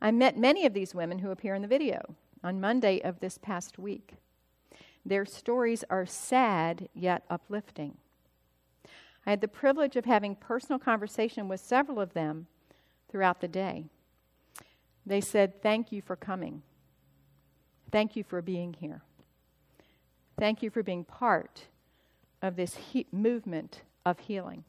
I 0.01 0.11
met 0.11 0.37
many 0.37 0.65
of 0.65 0.73
these 0.73 0.93
women 0.93 1.19
who 1.19 1.31
appear 1.31 1.55
in 1.55 1.61
the 1.61 1.67
video 1.69 2.13
on 2.43 2.59
Monday 2.59 2.99
of 2.99 3.21
this 3.21 3.37
past 3.37 3.79
week. 3.79 4.15
Their 5.05 5.25
stories 5.25 5.83
are 5.89 6.05
sad 6.05 6.89
yet 6.93 7.23
uplifting. 7.29 7.97
I 9.25 9.29
had 9.29 9.41
the 9.41 9.47
privilege 9.47 9.95
of 9.95 10.05
having 10.05 10.35
personal 10.35 10.79
conversation 10.79 11.47
with 11.47 11.59
several 11.59 11.99
of 11.99 12.13
them 12.13 12.47
throughout 13.09 13.41
the 13.41 13.47
day. 13.47 13.85
They 15.05 15.21
said, 15.21 15.61
Thank 15.61 15.91
you 15.91 16.01
for 16.01 16.15
coming. 16.15 16.61
Thank 17.91 18.15
you 18.15 18.23
for 18.23 18.41
being 18.41 18.73
here. 18.73 19.01
Thank 20.39 20.63
you 20.63 20.69
for 20.69 20.81
being 20.81 21.03
part 21.03 21.67
of 22.41 22.55
this 22.55 22.75
he- 22.75 23.07
movement 23.11 23.83
of 24.05 24.19
healing. 24.19 24.63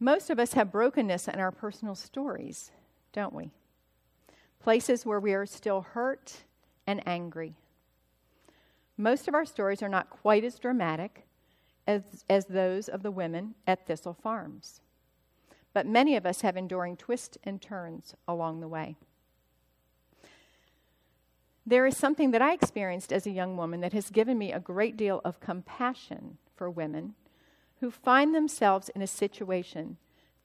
Most 0.00 0.28
of 0.28 0.38
us 0.38 0.52
have 0.54 0.72
brokenness 0.72 1.28
in 1.28 1.38
our 1.38 1.52
personal 1.52 1.94
stories, 1.94 2.72
don't 3.12 3.32
we? 3.32 3.50
Places 4.60 5.06
where 5.06 5.20
we 5.20 5.32
are 5.32 5.46
still 5.46 5.82
hurt 5.82 6.44
and 6.86 7.06
angry. 7.06 7.54
Most 8.96 9.26
of 9.28 9.34
our 9.34 9.44
stories 9.44 9.82
are 9.82 9.88
not 9.88 10.10
quite 10.10 10.44
as 10.44 10.58
dramatic 10.58 11.26
as, 11.86 12.24
as 12.30 12.46
those 12.46 12.88
of 12.88 13.02
the 13.02 13.10
women 13.10 13.54
at 13.66 13.86
Thistle 13.86 14.14
Farms, 14.14 14.80
but 15.72 15.86
many 15.86 16.16
of 16.16 16.24
us 16.24 16.42
have 16.42 16.56
enduring 16.56 16.96
twists 16.96 17.36
and 17.44 17.60
turns 17.60 18.14
along 18.28 18.60
the 18.60 18.68
way. 18.68 18.96
There 21.66 21.86
is 21.86 21.96
something 21.96 22.30
that 22.32 22.42
I 22.42 22.52
experienced 22.52 23.12
as 23.12 23.26
a 23.26 23.30
young 23.30 23.56
woman 23.56 23.80
that 23.80 23.94
has 23.94 24.10
given 24.10 24.36
me 24.36 24.52
a 24.52 24.60
great 24.60 24.96
deal 24.96 25.20
of 25.24 25.40
compassion 25.40 26.36
for 26.54 26.70
women 26.70 27.14
who 27.80 27.90
find 27.90 28.34
themselves 28.34 28.90
in 28.90 29.02
a 29.02 29.06
situation 29.06 29.96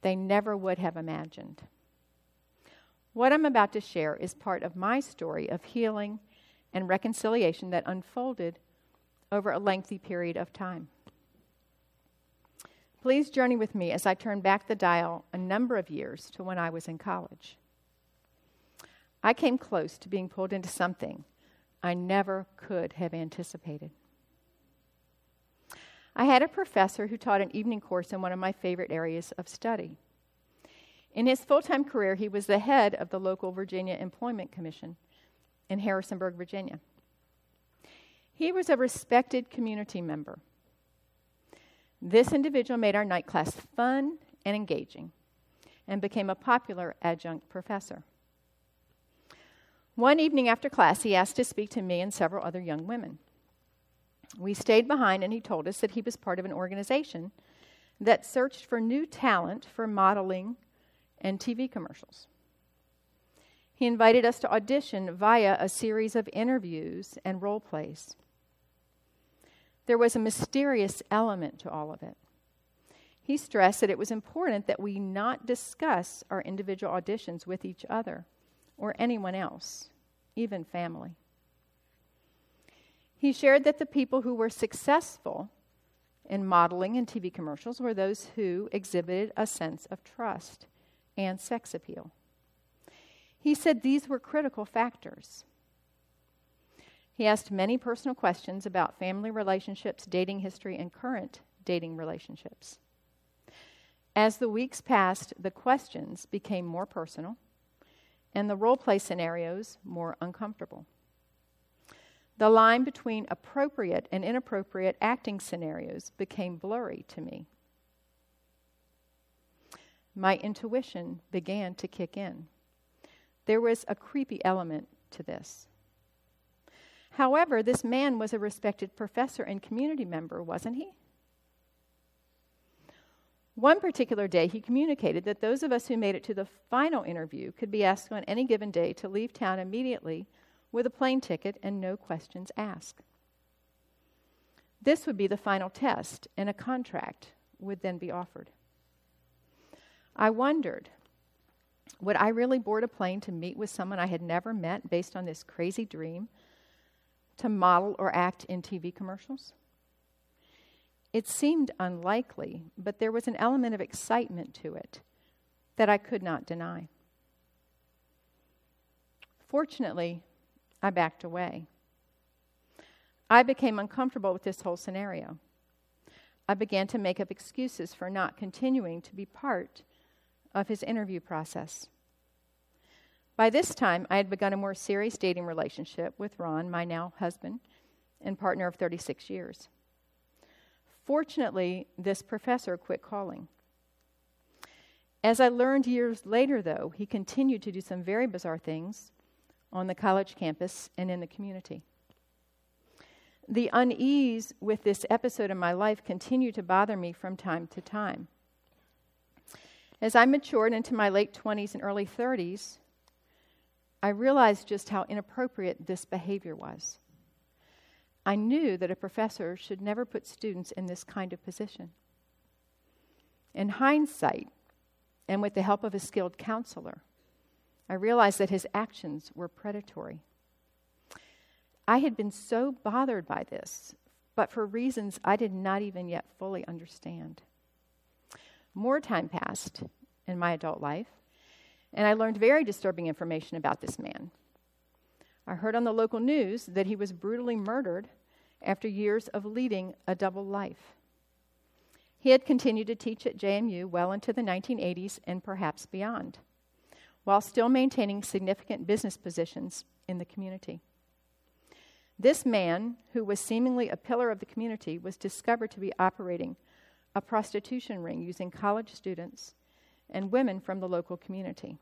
they 0.01 0.15
never 0.15 0.55
would 0.55 0.79
have 0.79 0.95
imagined. 0.95 1.63
What 3.13 3.33
I'm 3.33 3.45
about 3.45 3.73
to 3.73 3.81
share 3.81 4.15
is 4.15 4.33
part 4.33 4.63
of 4.63 4.75
my 4.75 5.01
story 5.01 5.49
of 5.49 5.63
healing 5.63 6.19
and 6.73 6.87
reconciliation 6.87 7.69
that 7.71 7.83
unfolded 7.85 8.59
over 9.31 9.51
a 9.51 9.59
lengthy 9.59 9.97
period 9.97 10.37
of 10.37 10.51
time. 10.53 10.87
Please 13.01 13.29
journey 13.29 13.55
with 13.55 13.75
me 13.75 13.91
as 13.91 14.05
I 14.05 14.13
turn 14.13 14.41
back 14.41 14.67
the 14.67 14.75
dial 14.75 15.23
a 15.31 15.37
number 15.37 15.77
of 15.77 15.89
years 15.89 16.29
to 16.31 16.43
when 16.43 16.57
I 16.57 16.69
was 16.69 16.87
in 16.87 16.97
college. 16.97 17.57
I 19.23 19.33
came 19.33 19.57
close 19.57 19.97
to 19.99 20.09
being 20.09 20.29
pulled 20.29 20.53
into 20.53 20.69
something 20.69 21.23
I 21.81 21.93
never 21.93 22.45
could 22.57 22.93
have 22.93 23.13
anticipated. 23.13 23.91
I 26.15 26.25
had 26.25 26.41
a 26.41 26.47
professor 26.49 27.07
who 27.07 27.17
taught 27.17 27.41
an 27.41 27.55
evening 27.55 27.79
course 27.79 28.11
in 28.11 28.21
one 28.21 28.33
of 28.33 28.39
my 28.39 28.51
favorite 28.51 28.91
areas 28.91 29.31
of 29.37 29.47
study. 29.47 29.95
In 31.13 31.25
his 31.25 31.45
full 31.45 31.61
time 31.61 31.85
career, 31.85 32.15
he 32.15 32.27
was 32.27 32.45
the 32.45 32.59
head 32.59 32.95
of 32.95 33.09
the 33.09 33.19
local 33.19 33.51
Virginia 33.51 33.95
Employment 33.95 34.51
Commission 34.51 34.97
in 35.69 35.79
Harrisonburg, 35.79 36.35
Virginia. 36.35 36.79
He 38.33 38.51
was 38.51 38.69
a 38.69 38.77
respected 38.77 39.49
community 39.49 40.01
member. 40.01 40.39
This 42.01 42.31
individual 42.31 42.77
made 42.77 42.95
our 42.95 43.05
night 43.05 43.27
class 43.27 43.51
fun 43.75 44.17
and 44.45 44.55
engaging 44.55 45.11
and 45.87 46.01
became 46.01 46.29
a 46.29 46.35
popular 46.35 46.95
adjunct 47.01 47.49
professor. 47.49 48.03
One 49.95 50.19
evening 50.19 50.47
after 50.47 50.69
class, 50.69 51.03
he 51.03 51.13
asked 51.13 51.35
to 51.35 51.43
speak 51.43 51.69
to 51.71 51.81
me 51.81 51.99
and 51.99 52.13
several 52.13 52.45
other 52.45 52.61
young 52.61 52.87
women. 52.87 53.17
We 54.37 54.53
stayed 54.53 54.87
behind, 54.87 55.23
and 55.23 55.33
he 55.33 55.41
told 55.41 55.67
us 55.67 55.81
that 55.81 55.91
he 55.91 56.01
was 56.01 56.15
part 56.15 56.39
of 56.39 56.45
an 56.45 56.53
organization 56.53 57.31
that 57.99 58.25
searched 58.25 58.65
for 58.65 58.79
new 58.79 59.05
talent 59.05 59.65
for 59.65 59.87
modeling 59.87 60.55
and 61.19 61.37
TV 61.37 61.69
commercials. 61.69 62.27
He 63.79 63.87
invited 63.87 64.25
us 64.25 64.39
to 64.39 64.53
audition 64.53 65.15
via 65.15 65.55
a 65.57 65.69
series 65.69 66.13
of 66.13 66.27
interviews 66.33 67.17
and 67.23 67.41
role 67.41 67.61
plays. 67.61 68.17
There 69.85 69.97
was 69.97 70.17
a 70.17 70.19
mysterious 70.19 71.01
element 71.09 71.59
to 71.59 71.71
all 71.71 71.93
of 71.93 72.03
it. 72.03 72.17
He 73.21 73.37
stressed 73.37 73.79
that 73.79 73.89
it 73.89 73.97
was 73.97 74.11
important 74.11 74.67
that 74.67 74.81
we 74.81 74.99
not 74.99 75.45
discuss 75.45 76.25
our 76.29 76.41
individual 76.41 76.91
auditions 76.91 77.47
with 77.47 77.63
each 77.63 77.85
other 77.89 78.25
or 78.77 78.93
anyone 78.99 79.33
else, 79.33 79.89
even 80.35 80.65
family. 80.65 81.11
He 83.15 83.31
shared 83.31 83.63
that 83.63 83.79
the 83.79 83.85
people 83.85 84.23
who 84.23 84.33
were 84.33 84.49
successful 84.49 85.51
in 86.25 86.45
modeling 86.45 86.97
and 86.97 87.07
TV 87.07 87.33
commercials 87.33 87.79
were 87.79 87.93
those 87.93 88.27
who 88.35 88.67
exhibited 88.73 89.31
a 89.37 89.47
sense 89.47 89.85
of 89.85 90.03
trust 90.03 90.65
and 91.15 91.39
sex 91.39 91.73
appeal. 91.73 92.11
He 93.39 93.55
said 93.55 93.81
these 93.81 94.07
were 94.07 94.19
critical 94.19 94.65
factors. 94.65 95.45
He 97.13 97.25
asked 97.25 97.51
many 97.51 97.77
personal 97.77 98.15
questions 98.15 98.65
about 98.65 98.99
family 98.99 99.31
relationships, 99.31 100.05
dating 100.05 100.39
history, 100.39 100.77
and 100.77 100.91
current 100.91 101.41
dating 101.65 101.97
relationships. 101.97 102.79
As 104.15 104.37
the 104.37 104.49
weeks 104.49 104.81
passed, 104.81 105.33
the 105.39 105.51
questions 105.51 106.25
became 106.25 106.65
more 106.65 106.85
personal 106.85 107.37
and 108.33 108.49
the 108.49 108.55
role 108.55 108.77
play 108.77 108.99
scenarios 108.99 109.77
more 109.83 110.15
uncomfortable. 110.21 110.85
The 112.37 112.49
line 112.49 112.83
between 112.83 113.25
appropriate 113.29 114.07
and 114.11 114.23
inappropriate 114.23 114.97
acting 115.01 115.39
scenarios 115.39 116.11
became 116.17 116.55
blurry 116.55 117.05
to 117.09 117.21
me. 117.21 117.47
My 120.15 120.37
intuition 120.37 121.21
began 121.31 121.75
to 121.75 121.87
kick 121.87 122.17
in. 122.17 122.47
There 123.49 123.59
was 123.59 123.83
a 123.87 123.95
creepy 123.95 124.45
element 124.45 124.87
to 125.09 125.23
this. 125.23 125.65
However, 127.13 127.63
this 127.63 127.83
man 127.83 128.19
was 128.19 128.31
a 128.31 128.37
respected 128.37 128.95
professor 128.95 129.41
and 129.41 129.59
community 129.59 130.05
member, 130.05 130.43
wasn't 130.43 130.75
he? 130.75 130.91
One 133.55 133.79
particular 133.79 134.27
day, 134.27 134.45
he 134.45 134.61
communicated 134.61 135.23
that 135.23 135.41
those 135.41 135.63
of 135.63 135.71
us 135.71 135.87
who 135.87 135.97
made 135.97 136.13
it 136.13 136.23
to 136.25 136.35
the 136.35 136.45
final 136.45 137.01
interview 137.01 137.51
could 137.51 137.71
be 137.71 137.83
asked 137.83 138.11
on 138.11 138.23
any 138.25 138.45
given 138.45 138.69
day 138.69 138.93
to 138.93 139.09
leave 139.09 139.33
town 139.33 139.57
immediately 139.57 140.27
with 140.71 140.85
a 140.85 140.91
plane 140.91 141.19
ticket 141.19 141.57
and 141.63 141.81
no 141.81 141.97
questions 141.97 142.51
asked. 142.55 143.01
This 144.79 145.07
would 145.07 145.17
be 145.17 145.25
the 145.25 145.37
final 145.37 145.71
test, 145.71 146.27
and 146.37 146.51
a 146.51 146.53
contract 146.53 147.29
would 147.57 147.81
then 147.81 147.97
be 147.97 148.11
offered. 148.11 148.51
I 150.15 150.29
wondered 150.29 150.91
would 152.01 152.15
I 152.15 152.29
really 152.29 152.59
board 152.59 152.83
a 152.83 152.87
plane 152.87 153.21
to 153.21 153.31
meet 153.31 153.57
with 153.57 153.69
someone 153.69 153.99
I 153.99 154.07
had 154.07 154.21
never 154.21 154.53
met 154.53 154.89
based 154.89 155.15
on 155.15 155.25
this 155.25 155.43
crazy 155.43 155.85
dream 155.85 156.29
to 157.37 157.49
model 157.49 157.95
or 157.99 158.15
act 158.15 158.45
in 158.45 158.61
TV 158.61 158.93
commercials? 158.93 159.53
It 161.11 161.27
seemed 161.27 161.71
unlikely, 161.79 162.63
but 162.77 162.99
there 162.99 163.11
was 163.11 163.27
an 163.27 163.35
element 163.37 163.73
of 163.73 163.81
excitement 163.81 164.53
to 164.55 164.75
it 164.75 165.01
that 165.75 165.89
I 165.89 165.97
could 165.97 166.21
not 166.21 166.45
deny. 166.45 166.87
Fortunately, 169.47 170.21
I 170.83 170.91
backed 170.91 171.23
away. 171.23 171.65
I 173.29 173.43
became 173.43 173.79
uncomfortable 173.79 174.33
with 174.33 174.43
this 174.43 174.61
whole 174.61 174.77
scenario. 174.77 175.37
I 176.47 176.53
began 176.53 176.87
to 176.87 176.97
make 176.97 177.19
up 177.19 177.29
excuses 177.29 177.93
for 177.93 178.09
not 178.09 178.37
continuing 178.37 179.01
to 179.03 179.15
be 179.15 179.25
part 179.25 179.83
of 180.53 180.67
his 180.67 180.83
interview 180.83 181.19
process. 181.19 181.87
By 183.35 183.49
this 183.49 183.73
time, 183.73 184.05
I 184.09 184.17
had 184.17 184.29
begun 184.29 184.51
a 184.53 184.57
more 184.57 184.75
serious 184.75 185.17
dating 185.17 185.45
relationship 185.45 186.13
with 186.17 186.37
Ron, 186.37 186.69
my 186.69 186.83
now 186.83 187.13
husband 187.19 187.61
and 188.21 188.37
partner 188.37 188.67
of 188.67 188.75
36 188.75 189.29
years. 189.29 189.69
Fortunately, 191.05 191.87
this 191.97 192.21
professor 192.21 192.77
quit 192.77 193.01
calling. 193.01 193.47
As 195.23 195.39
I 195.39 195.47
learned 195.49 195.87
years 195.87 196.25
later, 196.25 196.61
though, 196.61 196.93
he 196.95 197.05
continued 197.05 197.61
to 197.63 197.71
do 197.71 197.81
some 197.81 198.03
very 198.03 198.27
bizarre 198.27 198.57
things 198.57 199.11
on 199.71 199.87
the 199.87 199.95
college 199.95 200.35
campus 200.35 200.89
and 200.97 201.11
in 201.11 201.19
the 201.19 201.27
community. 201.27 201.81
The 203.47 203.69
unease 203.73 204.53
with 204.59 204.83
this 204.83 205.05
episode 205.09 205.49
in 205.49 205.57
my 205.57 205.73
life 205.73 206.03
continued 206.03 206.55
to 206.55 206.63
bother 206.63 206.95
me 206.95 207.11
from 207.11 207.35
time 207.35 207.67
to 207.67 207.81
time. 207.81 208.27
As 210.01 210.15
I 210.15 210.25
matured 210.25 210.73
into 210.73 210.93
my 210.93 211.09
late 211.09 211.33
20s 211.33 211.73
and 211.73 211.83
early 211.83 212.05
30s, 212.05 212.77
I 214.01 214.09
realized 214.09 214.67
just 214.67 214.89
how 214.89 215.05
inappropriate 215.09 215.87
this 215.87 216.05
behavior 216.05 216.55
was. 216.55 216.99
I 218.25 218.35
knew 218.35 218.77
that 218.77 218.91
a 218.91 218.95
professor 218.95 219.57
should 219.57 219.81
never 219.81 220.05
put 220.05 220.25
students 220.25 220.71
in 220.71 220.85
this 220.85 221.03
kind 221.03 221.33
of 221.33 221.43
position. 221.43 221.91
In 223.53 223.69
hindsight, 223.69 224.47
and 225.27 225.41
with 225.41 225.53
the 225.53 225.63
help 225.63 225.83
of 225.83 225.93
a 225.93 225.99
skilled 225.99 226.37
counselor, 226.37 227.01
I 227.89 227.95
realized 227.95 228.37
that 228.37 228.51
his 228.51 228.67
actions 228.73 229.31
were 229.35 229.47
predatory. 229.47 230.21
I 231.87 231.97
had 231.97 232.15
been 232.15 232.31
so 232.31 232.71
bothered 232.71 233.27
by 233.27 233.45
this, 233.49 233.95
but 234.35 234.51
for 234.51 234.65
reasons 234.65 235.19
I 235.25 235.35
did 235.35 235.51
not 235.51 235.81
even 235.81 236.07
yet 236.07 236.25
fully 236.37 236.65
understand. 236.67 237.41
More 238.73 238.99
time 238.99 239.29
passed 239.29 239.83
in 240.27 240.39
my 240.39 240.53
adult 240.53 240.81
life, 240.81 241.07
and 241.93 242.07
I 242.07 242.13
learned 242.13 242.37
very 242.37 242.63
disturbing 242.63 243.07
information 243.07 243.57
about 243.57 243.81
this 243.81 243.97
man. 243.97 244.31
I 245.47 245.55
heard 245.55 245.75
on 245.75 245.83
the 245.83 245.91
local 245.91 246.19
news 246.19 246.65
that 246.67 246.85
he 246.85 246.95
was 246.95 247.11
brutally 247.11 247.55
murdered 247.55 248.09
after 248.61 248.87
years 248.87 249.27
of 249.29 249.45
leading 249.45 249.95
a 250.07 250.13
double 250.13 250.45
life. 250.45 250.95
He 252.19 252.31
had 252.31 252.45
continued 252.45 252.87
to 252.87 252.95
teach 252.95 253.25
at 253.25 253.37
JMU 253.37 253.89
well 253.89 254.11
into 254.11 254.33
the 254.33 254.41
1980s 254.41 255.19
and 255.23 255.43
perhaps 255.43 255.85
beyond, 255.85 256.37
while 257.23 257.41
still 257.41 257.69
maintaining 257.69 258.21
significant 258.21 258.85
business 258.85 259.17
positions 259.17 259.85
in 260.07 260.19
the 260.19 260.25
community. 260.25 260.81
This 262.19 262.45
man, 262.45 262.97
who 263.13 263.23
was 263.23 263.39
seemingly 263.39 263.87
a 263.87 263.95
pillar 263.95 264.29
of 264.29 264.39
the 264.39 264.45
community, 264.45 264.97
was 264.97 265.15
discovered 265.15 265.71
to 265.71 265.79
be 265.79 265.93
operating 265.97 266.57
a 267.19 267.21
prostitution 267.21 268.01
ring 268.01 268.21
using 268.21 268.49
college 268.49 268.95
students 268.95 269.53
and 270.09 270.31
women 270.31 270.61
from 270.61 270.79
the 270.79 270.87
local 270.87 271.17
community. 271.17 271.77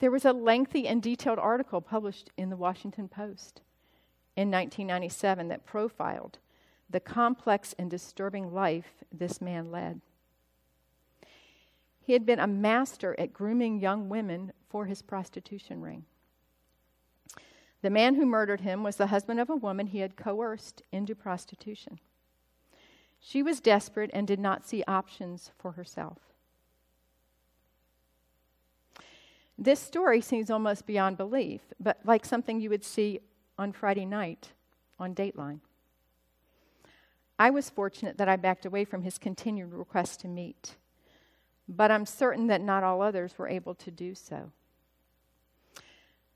There 0.00 0.10
was 0.10 0.24
a 0.24 0.32
lengthy 0.32 0.88
and 0.88 1.00
detailed 1.00 1.38
article 1.38 1.80
published 1.80 2.30
in 2.36 2.50
the 2.50 2.56
Washington 2.56 3.06
Post 3.06 3.60
in 4.34 4.50
1997 4.50 5.46
that 5.46 5.64
profiled 5.64 6.38
the 6.90 6.98
complex 6.98 7.72
and 7.78 7.88
disturbing 7.88 8.52
life 8.52 9.04
this 9.12 9.40
man 9.40 9.70
led. 9.70 10.00
He 12.00 12.14
had 12.14 12.26
been 12.26 12.40
a 12.40 12.48
master 12.48 13.14
at 13.16 13.32
grooming 13.32 13.78
young 13.78 14.08
women 14.08 14.52
for 14.68 14.86
his 14.86 15.02
prostitution 15.02 15.80
ring. 15.80 16.04
The 17.80 17.90
man 17.90 18.16
who 18.16 18.26
murdered 18.26 18.62
him 18.62 18.82
was 18.82 18.96
the 18.96 19.06
husband 19.06 19.38
of 19.38 19.50
a 19.50 19.56
woman 19.56 19.86
he 19.86 20.00
had 20.00 20.16
coerced 20.16 20.82
into 20.90 21.14
prostitution. 21.14 22.00
She 23.26 23.42
was 23.42 23.58
desperate 23.58 24.10
and 24.12 24.26
did 24.26 24.38
not 24.38 24.66
see 24.66 24.84
options 24.86 25.50
for 25.56 25.72
herself. 25.72 26.18
This 29.56 29.80
story 29.80 30.20
seems 30.20 30.50
almost 30.50 30.84
beyond 30.84 31.16
belief, 31.16 31.62
but 31.80 32.00
like 32.04 32.26
something 32.26 32.60
you 32.60 32.68
would 32.68 32.84
see 32.84 33.20
on 33.56 33.72
Friday 33.72 34.04
night 34.04 34.52
on 34.98 35.14
Dateline. 35.14 35.60
I 37.38 37.48
was 37.48 37.70
fortunate 37.70 38.18
that 38.18 38.28
I 38.28 38.36
backed 38.36 38.66
away 38.66 38.84
from 38.84 39.02
his 39.02 39.16
continued 39.16 39.72
request 39.72 40.20
to 40.20 40.28
meet, 40.28 40.76
but 41.66 41.90
I'm 41.90 42.04
certain 42.04 42.48
that 42.48 42.60
not 42.60 42.84
all 42.84 43.00
others 43.00 43.38
were 43.38 43.48
able 43.48 43.74
to 43.76 43.90
do 43.90 44.14
so. 44.14 44.52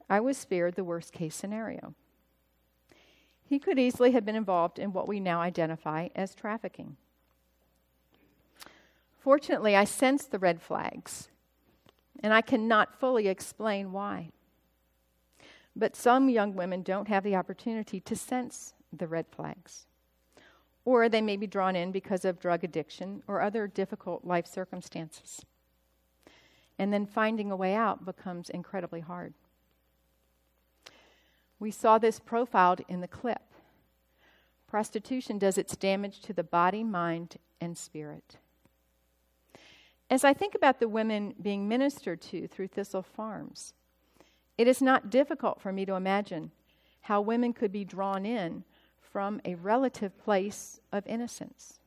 I 0.08 0.20
was 0.20 0.38
spared 0.38 0.74
the 0.74 0.84
worst 0.84 1.12
case 1.12 1.36
scenario. 1.36 1.94
He 3.48 3.58
could 3.58 3.78
easily 3.78 4.12
have 4.12 4.24
been 4.24 4.36
involved 4.36 4.78
in 4.78 4.92
what 4.92 5.08
we 5.08 5.20
now 5.20 5.40
identify 5.40 6.08
as 6.14 6.34
trafficking. 6.34 6.96
Fortunately, 9.18 9.74
I 9.74 9.84
sensed 9.84 10.30
the 10.30 10.38
red 10.38 10.60
flags, 10.60 11.28
and 12.22 12.32
I 12.32 12.40
cannot 12.40 12.98
fully 12.98 13.28
explain 13.28 13.92
why. 13.92 14.30
But 15.74 15.96
some 15.96 16.28
young 16.28 16.54
women 16.54 16.82
don't 16.82 17.08
have 17.08 17.24
the 17.24 17.36
opportunity 17.36 18.00
to 18.00 18.16
sense 18.16 18.74
the 18.92 19.06
red 19.06 19.26
flags 19.30 19.86
or 20.88 21.06
they 21.10 21.20
may 21.20 21.36
be 21.36 21.46
drawn 21.46 21.76
in 21.76 21.92
because 21.92 22.24
of 22.24 22.40
drug 22.40 22.64
addiction 22.64 23.22
or 23.28 23.42
other 23.42 23.66
difficult 23.66 24.24
life 24.24 24.46
circumstances. 24.46 25.44
And 26.78 26.90
then 26.94 27.04
finding 27.04 27.50
a 27.50 27.56
way 27.56 27.74
out 27.74 28.06
becomes 28.06 28.48
incredibly 28.48 29.00
hard. 29.00 29.34
We 31.58 31.70
saw 31.70 31.98
this 31.98 32.20
profiled 32.20 32.82
in 32.88 33.00
the 33.00 33.08
clip. 33.08 33.42
Prostitution 34.66 35.38
does 35.38 35.58
its 35.58 35.76
damage 35.76 36.20
to 36.20 36.32
the 36.32 36.44
body, 36.44 36.84
mind, 36.84 37.36
and 37.60 37.76
spirit. 37.76 38.36
As 40.10 40.24
I 40.24 40.32
think 40.32 40.54
about 40.54 40.80
the 40.80 40.88
women 40.88 41.34
being 41.40 41.68
ministered 41.68 42.20
to 42.22 42.46
through 42.46 42.68
Thistle 42.68 43.02
Farms, 43.02 43.74
it 44.56 44.66
is 44.66 44.80
not 44.80 45.10
difficult 45.10 45.60
for 45.60 45.72
me 45.72 45.84
to 45.86 45.94
imagine 45.94 46.50
how 47.02 47.20
women 47.20 47.52
could 47.52 47.72
be 47.72 47.84
drawn 47.84 48.24
in 48.24 48.64
from 49.00 49.40
a 49.44 49.54
relative 49.54 50.18
place 50.18 50.80
of 50.92 51.06
innocence. 51.06 51.80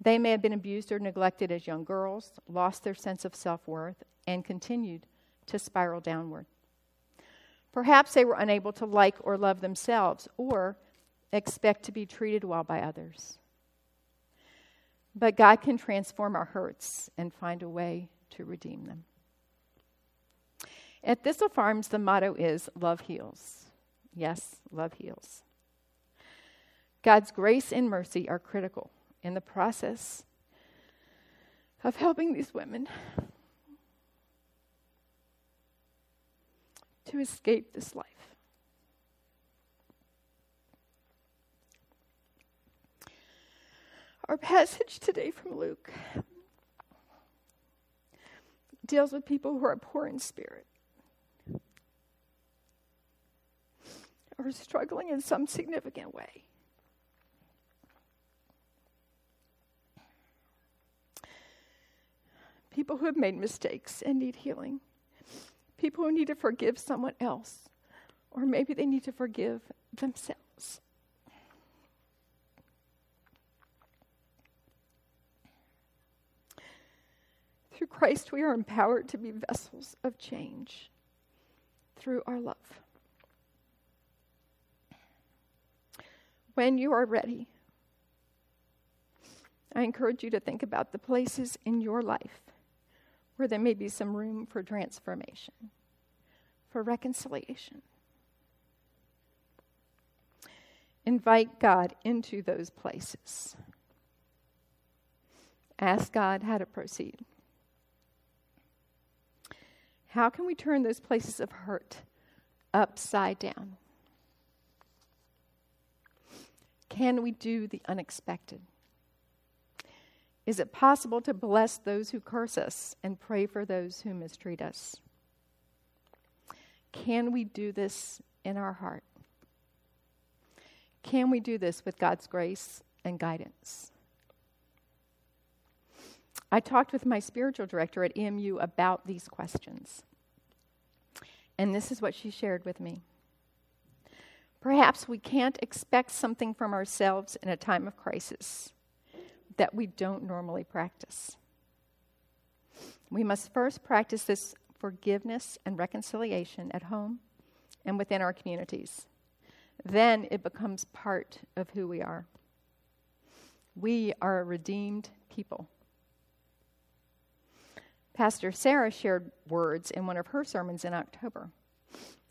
They 0.00 0.18
may 0.18 0.30
have 0.30 0.42
been 0.42 0.52
abused 0.52 0.92
or 0.92 0.98
neglected 0.98 1.50
as 1.50 1.66
young 1.66 1.84
girls, 1.84 2.32
lost 2.48 2.84
their 2.84 2.94
sense 2.94 3.24
of 3.24 3.34
self 3.34 3.66
worth, 3.66 4.02
and 4.26 4.44
continued 4.44 5.06
to 5.46 5.58
spiral 5.58 6.00
downward. 6.00 6.46
Perhaps 7.74 8.14
they 8.14 8.24
were 8.24 8.36
unable 8.38 8.72
to 8.72 8.86
like 8.86 9.16
or 9.20 9.36
love 9.36 9.60
themselves 9.60 10.28
or 10.36 10.76
expect 11.32 11.82
to 11.82 11.90
be 11.90 12.06
treated 12.06 12.44
well 12.44 12.62
by 12.62 12.80
others. 12.80 13.38
But 15.16 15.36
God 15.36 15.56
can 15.60 15.76
transform 15.76 16.36
our 16.36 16.44
hurts 16.44 17.10
and 17.18 17.34
find 17.34 17.64
a 17.64 17.68
way 17.68 18.10
to 18.30 18.44
redeem 18.44 18.86
them. 18.86 19.02
At 21.02 21.24
Thistle 21.24 21.48
Farms, 21.48 21.88
the 21.88 21.98
motto 21.98 22.34
is 22.34 22.70
Love 22.78 23.00
Heals. 23.00 23.66
Yes, 24.14 24.56
love 24.70 24.92
heals. 24.92 25.42
God's 27.02 27.32
grace 27.32 27.72
and 27.72 27.90
mercy 27.90 28.28
are 28.28 28.38
critical 28.38 28.92
in 29.20 29.34
the 29.34 29.40
process 29.40 30.22
of 31.82 31.96
helping 31.96 32.32
these 32.32 32.54
women 32.54 32.86
to 37.06 37.20
escape 37.20 37.72
this 37.72 37.94
life. 37.94 38.06
Our 44.28 44.38
passage 44.38 44.98
today 45.00 45.30
from 45.30 45.58
Luke 45.58 45.92
deals 48.86 49.12
with 49.12 49.26
people 49.26 49.58
who 49.58 49.64
are 49.64 49.76
poor 49.76 50.06
in 50.06 50.18
spirit, 50.18 50.66
or 54.38 54.50
struggling 54.52 55.10
in 55.10 55.20
some 55.20 55.46
significant 55.46 56.14
way. 56.14 56.44
people 62.74 62.96
who 62.96 63.06
have 63.06 63.16
made 63.16 63.36
mistakes 63.36 64.02
and 64.02 64.18
need 64.18 64.34
healing, 64.36 64.80
people 65.84 66.06
who 66.06 66.12
need 66.12 66.28
to 66.28 66.34
forgive 66.34 66.78
someone 66.78 67.12
else, 67.20 67.68
or 68.30 68.46
maybe 68.46 68.72
they 68.72 68.86
need 68.86 69.04
to 69.04 69.12
forgive 69.12 69.60
themselves. 69.94 70.80
Through 77.70 77.88
Christ, 77.88 78.32
we 78.32 78.40
are 78.40 78.54
empowered 78.54 79.10
to 79.10 79.18
be 79.18 79.30
vessels 79.30 79.94
of 80.02 80.16
change 80.16 80.90
through 81.96 82.22
our 82.26 82.40
love. 82.40 82.80
When 86.54 86.78
you 86.78 86.92
are 86.92 87.04
ready, 87.04 87.46
I 89.74 89.82
encourage 89.82 90.24
you 90.24 90.30
to 90.30 90.40
think 90.40 90.62
about 90.62 90.92
the 90.92 90.98
places 90.98 91.58
in 91.66 91.82
your 91.82 92.00
life 92.00 92.43
where 93.36 93.48
there 93.48 93.58
may 93.58 93.74
be 93.74 93.88
some 93.88 94.16
room 94.16 94.46
for 94.46 94.62
transformation, 94.62 95.54
for 96.70 96.82
reconciliation. 96.82 97.82
Invite 101.06 101.58
God 101.60 101.94
into 102.04 102.42
those 102.42 102.70
places. 102.70 103.56
Ask 105.78 106.12
God 106.12 106.42
how 106.42 106.58
to 106.58 106.66
proceed. 106.66 107.18
How 110.08 110.30
can 110.30 110.46
we 110.46 110.54
turn 110.54 110.82
those 110.82 111.00
places 111.00 111.40
of 111.40 111.50
hurt 111.50 112.02
upside 112.72 113.38
down? 113.38 113.76
Can 116.88 117.22
we 117.22 117.32
do 117.32 117.66
the 117.66 117.82
unexpected? 117.88 118.60
Is 120.46 120.60
it 120.60 120.72
possible 120.72 121.20
to 121.22 121.32
bless 121.32 121.78
those 121.78 122.10
who 122.10 122.20
curse 122.20 122.58
us 122.58 122.96
and 123.02 123.18
pray 123.18 123.46
for 123.46 123.64
those 123.64 124.02
who 124.02 124.12
mistreat 124.12 124.60
us? 124.60 124.96
Can 126.92 127.32
we 127.32 127.44
do 127.44 127.72
this 127.72 128.20
in 128.44 128.56
our 128.56 128.74
heart? 128.74 129.02
Can 131.02 131.30
we 131.30 131.40
do 131.40 131.58
this 131.58 131.84
with 131.84 131.98
God's 131.98 132.26
grace 132.26 132.82
and 133.04 133.18
guidance? 133.18 133.90
I 136.52 136.60
talked 136.60 136.92
with 136.92 137.06
my 137.06 137.18
spiritual 137.18 137.66
director 137.66 138.04
at 138.04 138.16
EMU 138.16 138.58
about 138.58 139.06
these 139.06 139.28
questions. 139.28 140.02
And 141.58 141.74
this 141.74 141.90
is 141.90 142.02
what 142.02 142.14
she 142.14 142.30
shared 142.30 142.64
with 142.64 142.80
me. 142.80 143.02
Perhaps 144.60 145.08
we 145.08 145.18
can't 145.18 145.58
expect 145.60 146.10
something 146.10 146.54
from 146.54 146.72
ourselves 146.72 147.36
in 147.42 147.48
a 147.48 147.56
time 147.56 147.86
of 147.86 147.96
crisis 147.96 148.72
that 149.56 149.74
we 149.74 149.86
don't 149.86 150.24
normally 150.24 150.64
practice. 150.64 151.36
We 153.10 153.24
must 153.24 153.52
first 153.52 153.84
practice 153.84 154.24
this 154.24 154.54
forgiveness 154.78 155.58
and 155.64 155.78
reconciliation 155.78 156.70
at 156.72 156.84
home 156.84 157.20
and 157.84 157.98
within 157.98 158.20
our 158.20 158.32
communities. 158.32 159.06
Then 159.84 160.26
it 160.30 160.42
becomes 160.42 160.84
part 160.86 161.38
of 161.56 161.70
who 161.70 161.86
we 161.86 162.02
are. 162.02 162.26
We 163.76 164.12
are 164.20 164.40
a 164.40 164.44
redeemed 164.44 165.10
people. 165.28 165.68
Pastor 168.14 168.52
Sarah 168.52 168.90
shared 168.90 169.30
words 169.48 169.90
in 169.90 170.06
one 170.06 170.16
of 170.16 170.28
her 170.28 170.44
sermons 170.44 170.84
in 170.84 170.94
October. 170.94 171.50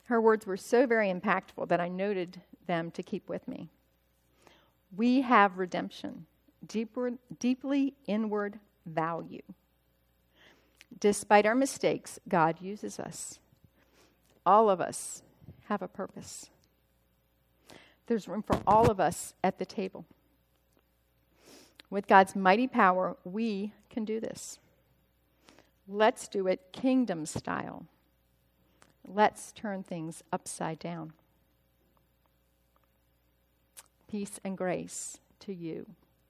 Her 0.06 0.22
words 0.22 0.46
were 0.46 0.58
so 0.58 0.86
very 0.86 1.12
impactful 1.12 1.68
that 1.68 1.82
I 1.82 1.90
noted 1.90 2.42
them 2.68 2.92
to 2.92 3.04
keep 3.04 3.28
with 3.28 3.48
me. 3.48 3.70
We 4.96 5.22
have 5.22 5.58
redemption 5.58 6.26
deeper, 6.68 7.14
deeply 7.40 7.94
inward 8.08 8.60
value. 8.86 9.42
Despite 11.00 11.46
our 11.46 11.56
mistakes, 11.56 12.20
God 12.28 12.62
uses 12.62 13.00
us. 13.00 13.40
All 14.46 14.70
of 14.70 14.80
us 14.80 15.22
have 15.66 15.82
a 15.82 15.88
purpose. 15.88 16.50
There's 18.08 18.28
room 18.28 18.44
for 18.44 18.60
all 18.68 18.92
of 18.92 19.00
us 19.00 19.34
at 19.44 19.60
the 19.60 19.66
table. 19.66 20.06
With 21.90 22.08
God's 22.08 22.36
mighty 22.36 22.68
power, 22.68 23.18
we 23.24 23.74
can 23.90 24.04
do 24.06 24.20
this. 24.20 24.60
Let's 25.88 26.28
do 26.28 26.48
it 26.48 26.72
kingdom 26.72 27.26
style. 27.26 27.86
Let's 29.06 29.52
turn 29.52 29.84
things 29.84 30.24
upside 30.32 30.80
down. 30.80 31.14
Peace 34.10 34.40
and 34.44 34.58
grace 34.58 35.18
to 35.40 35.54
you 35.54 35.86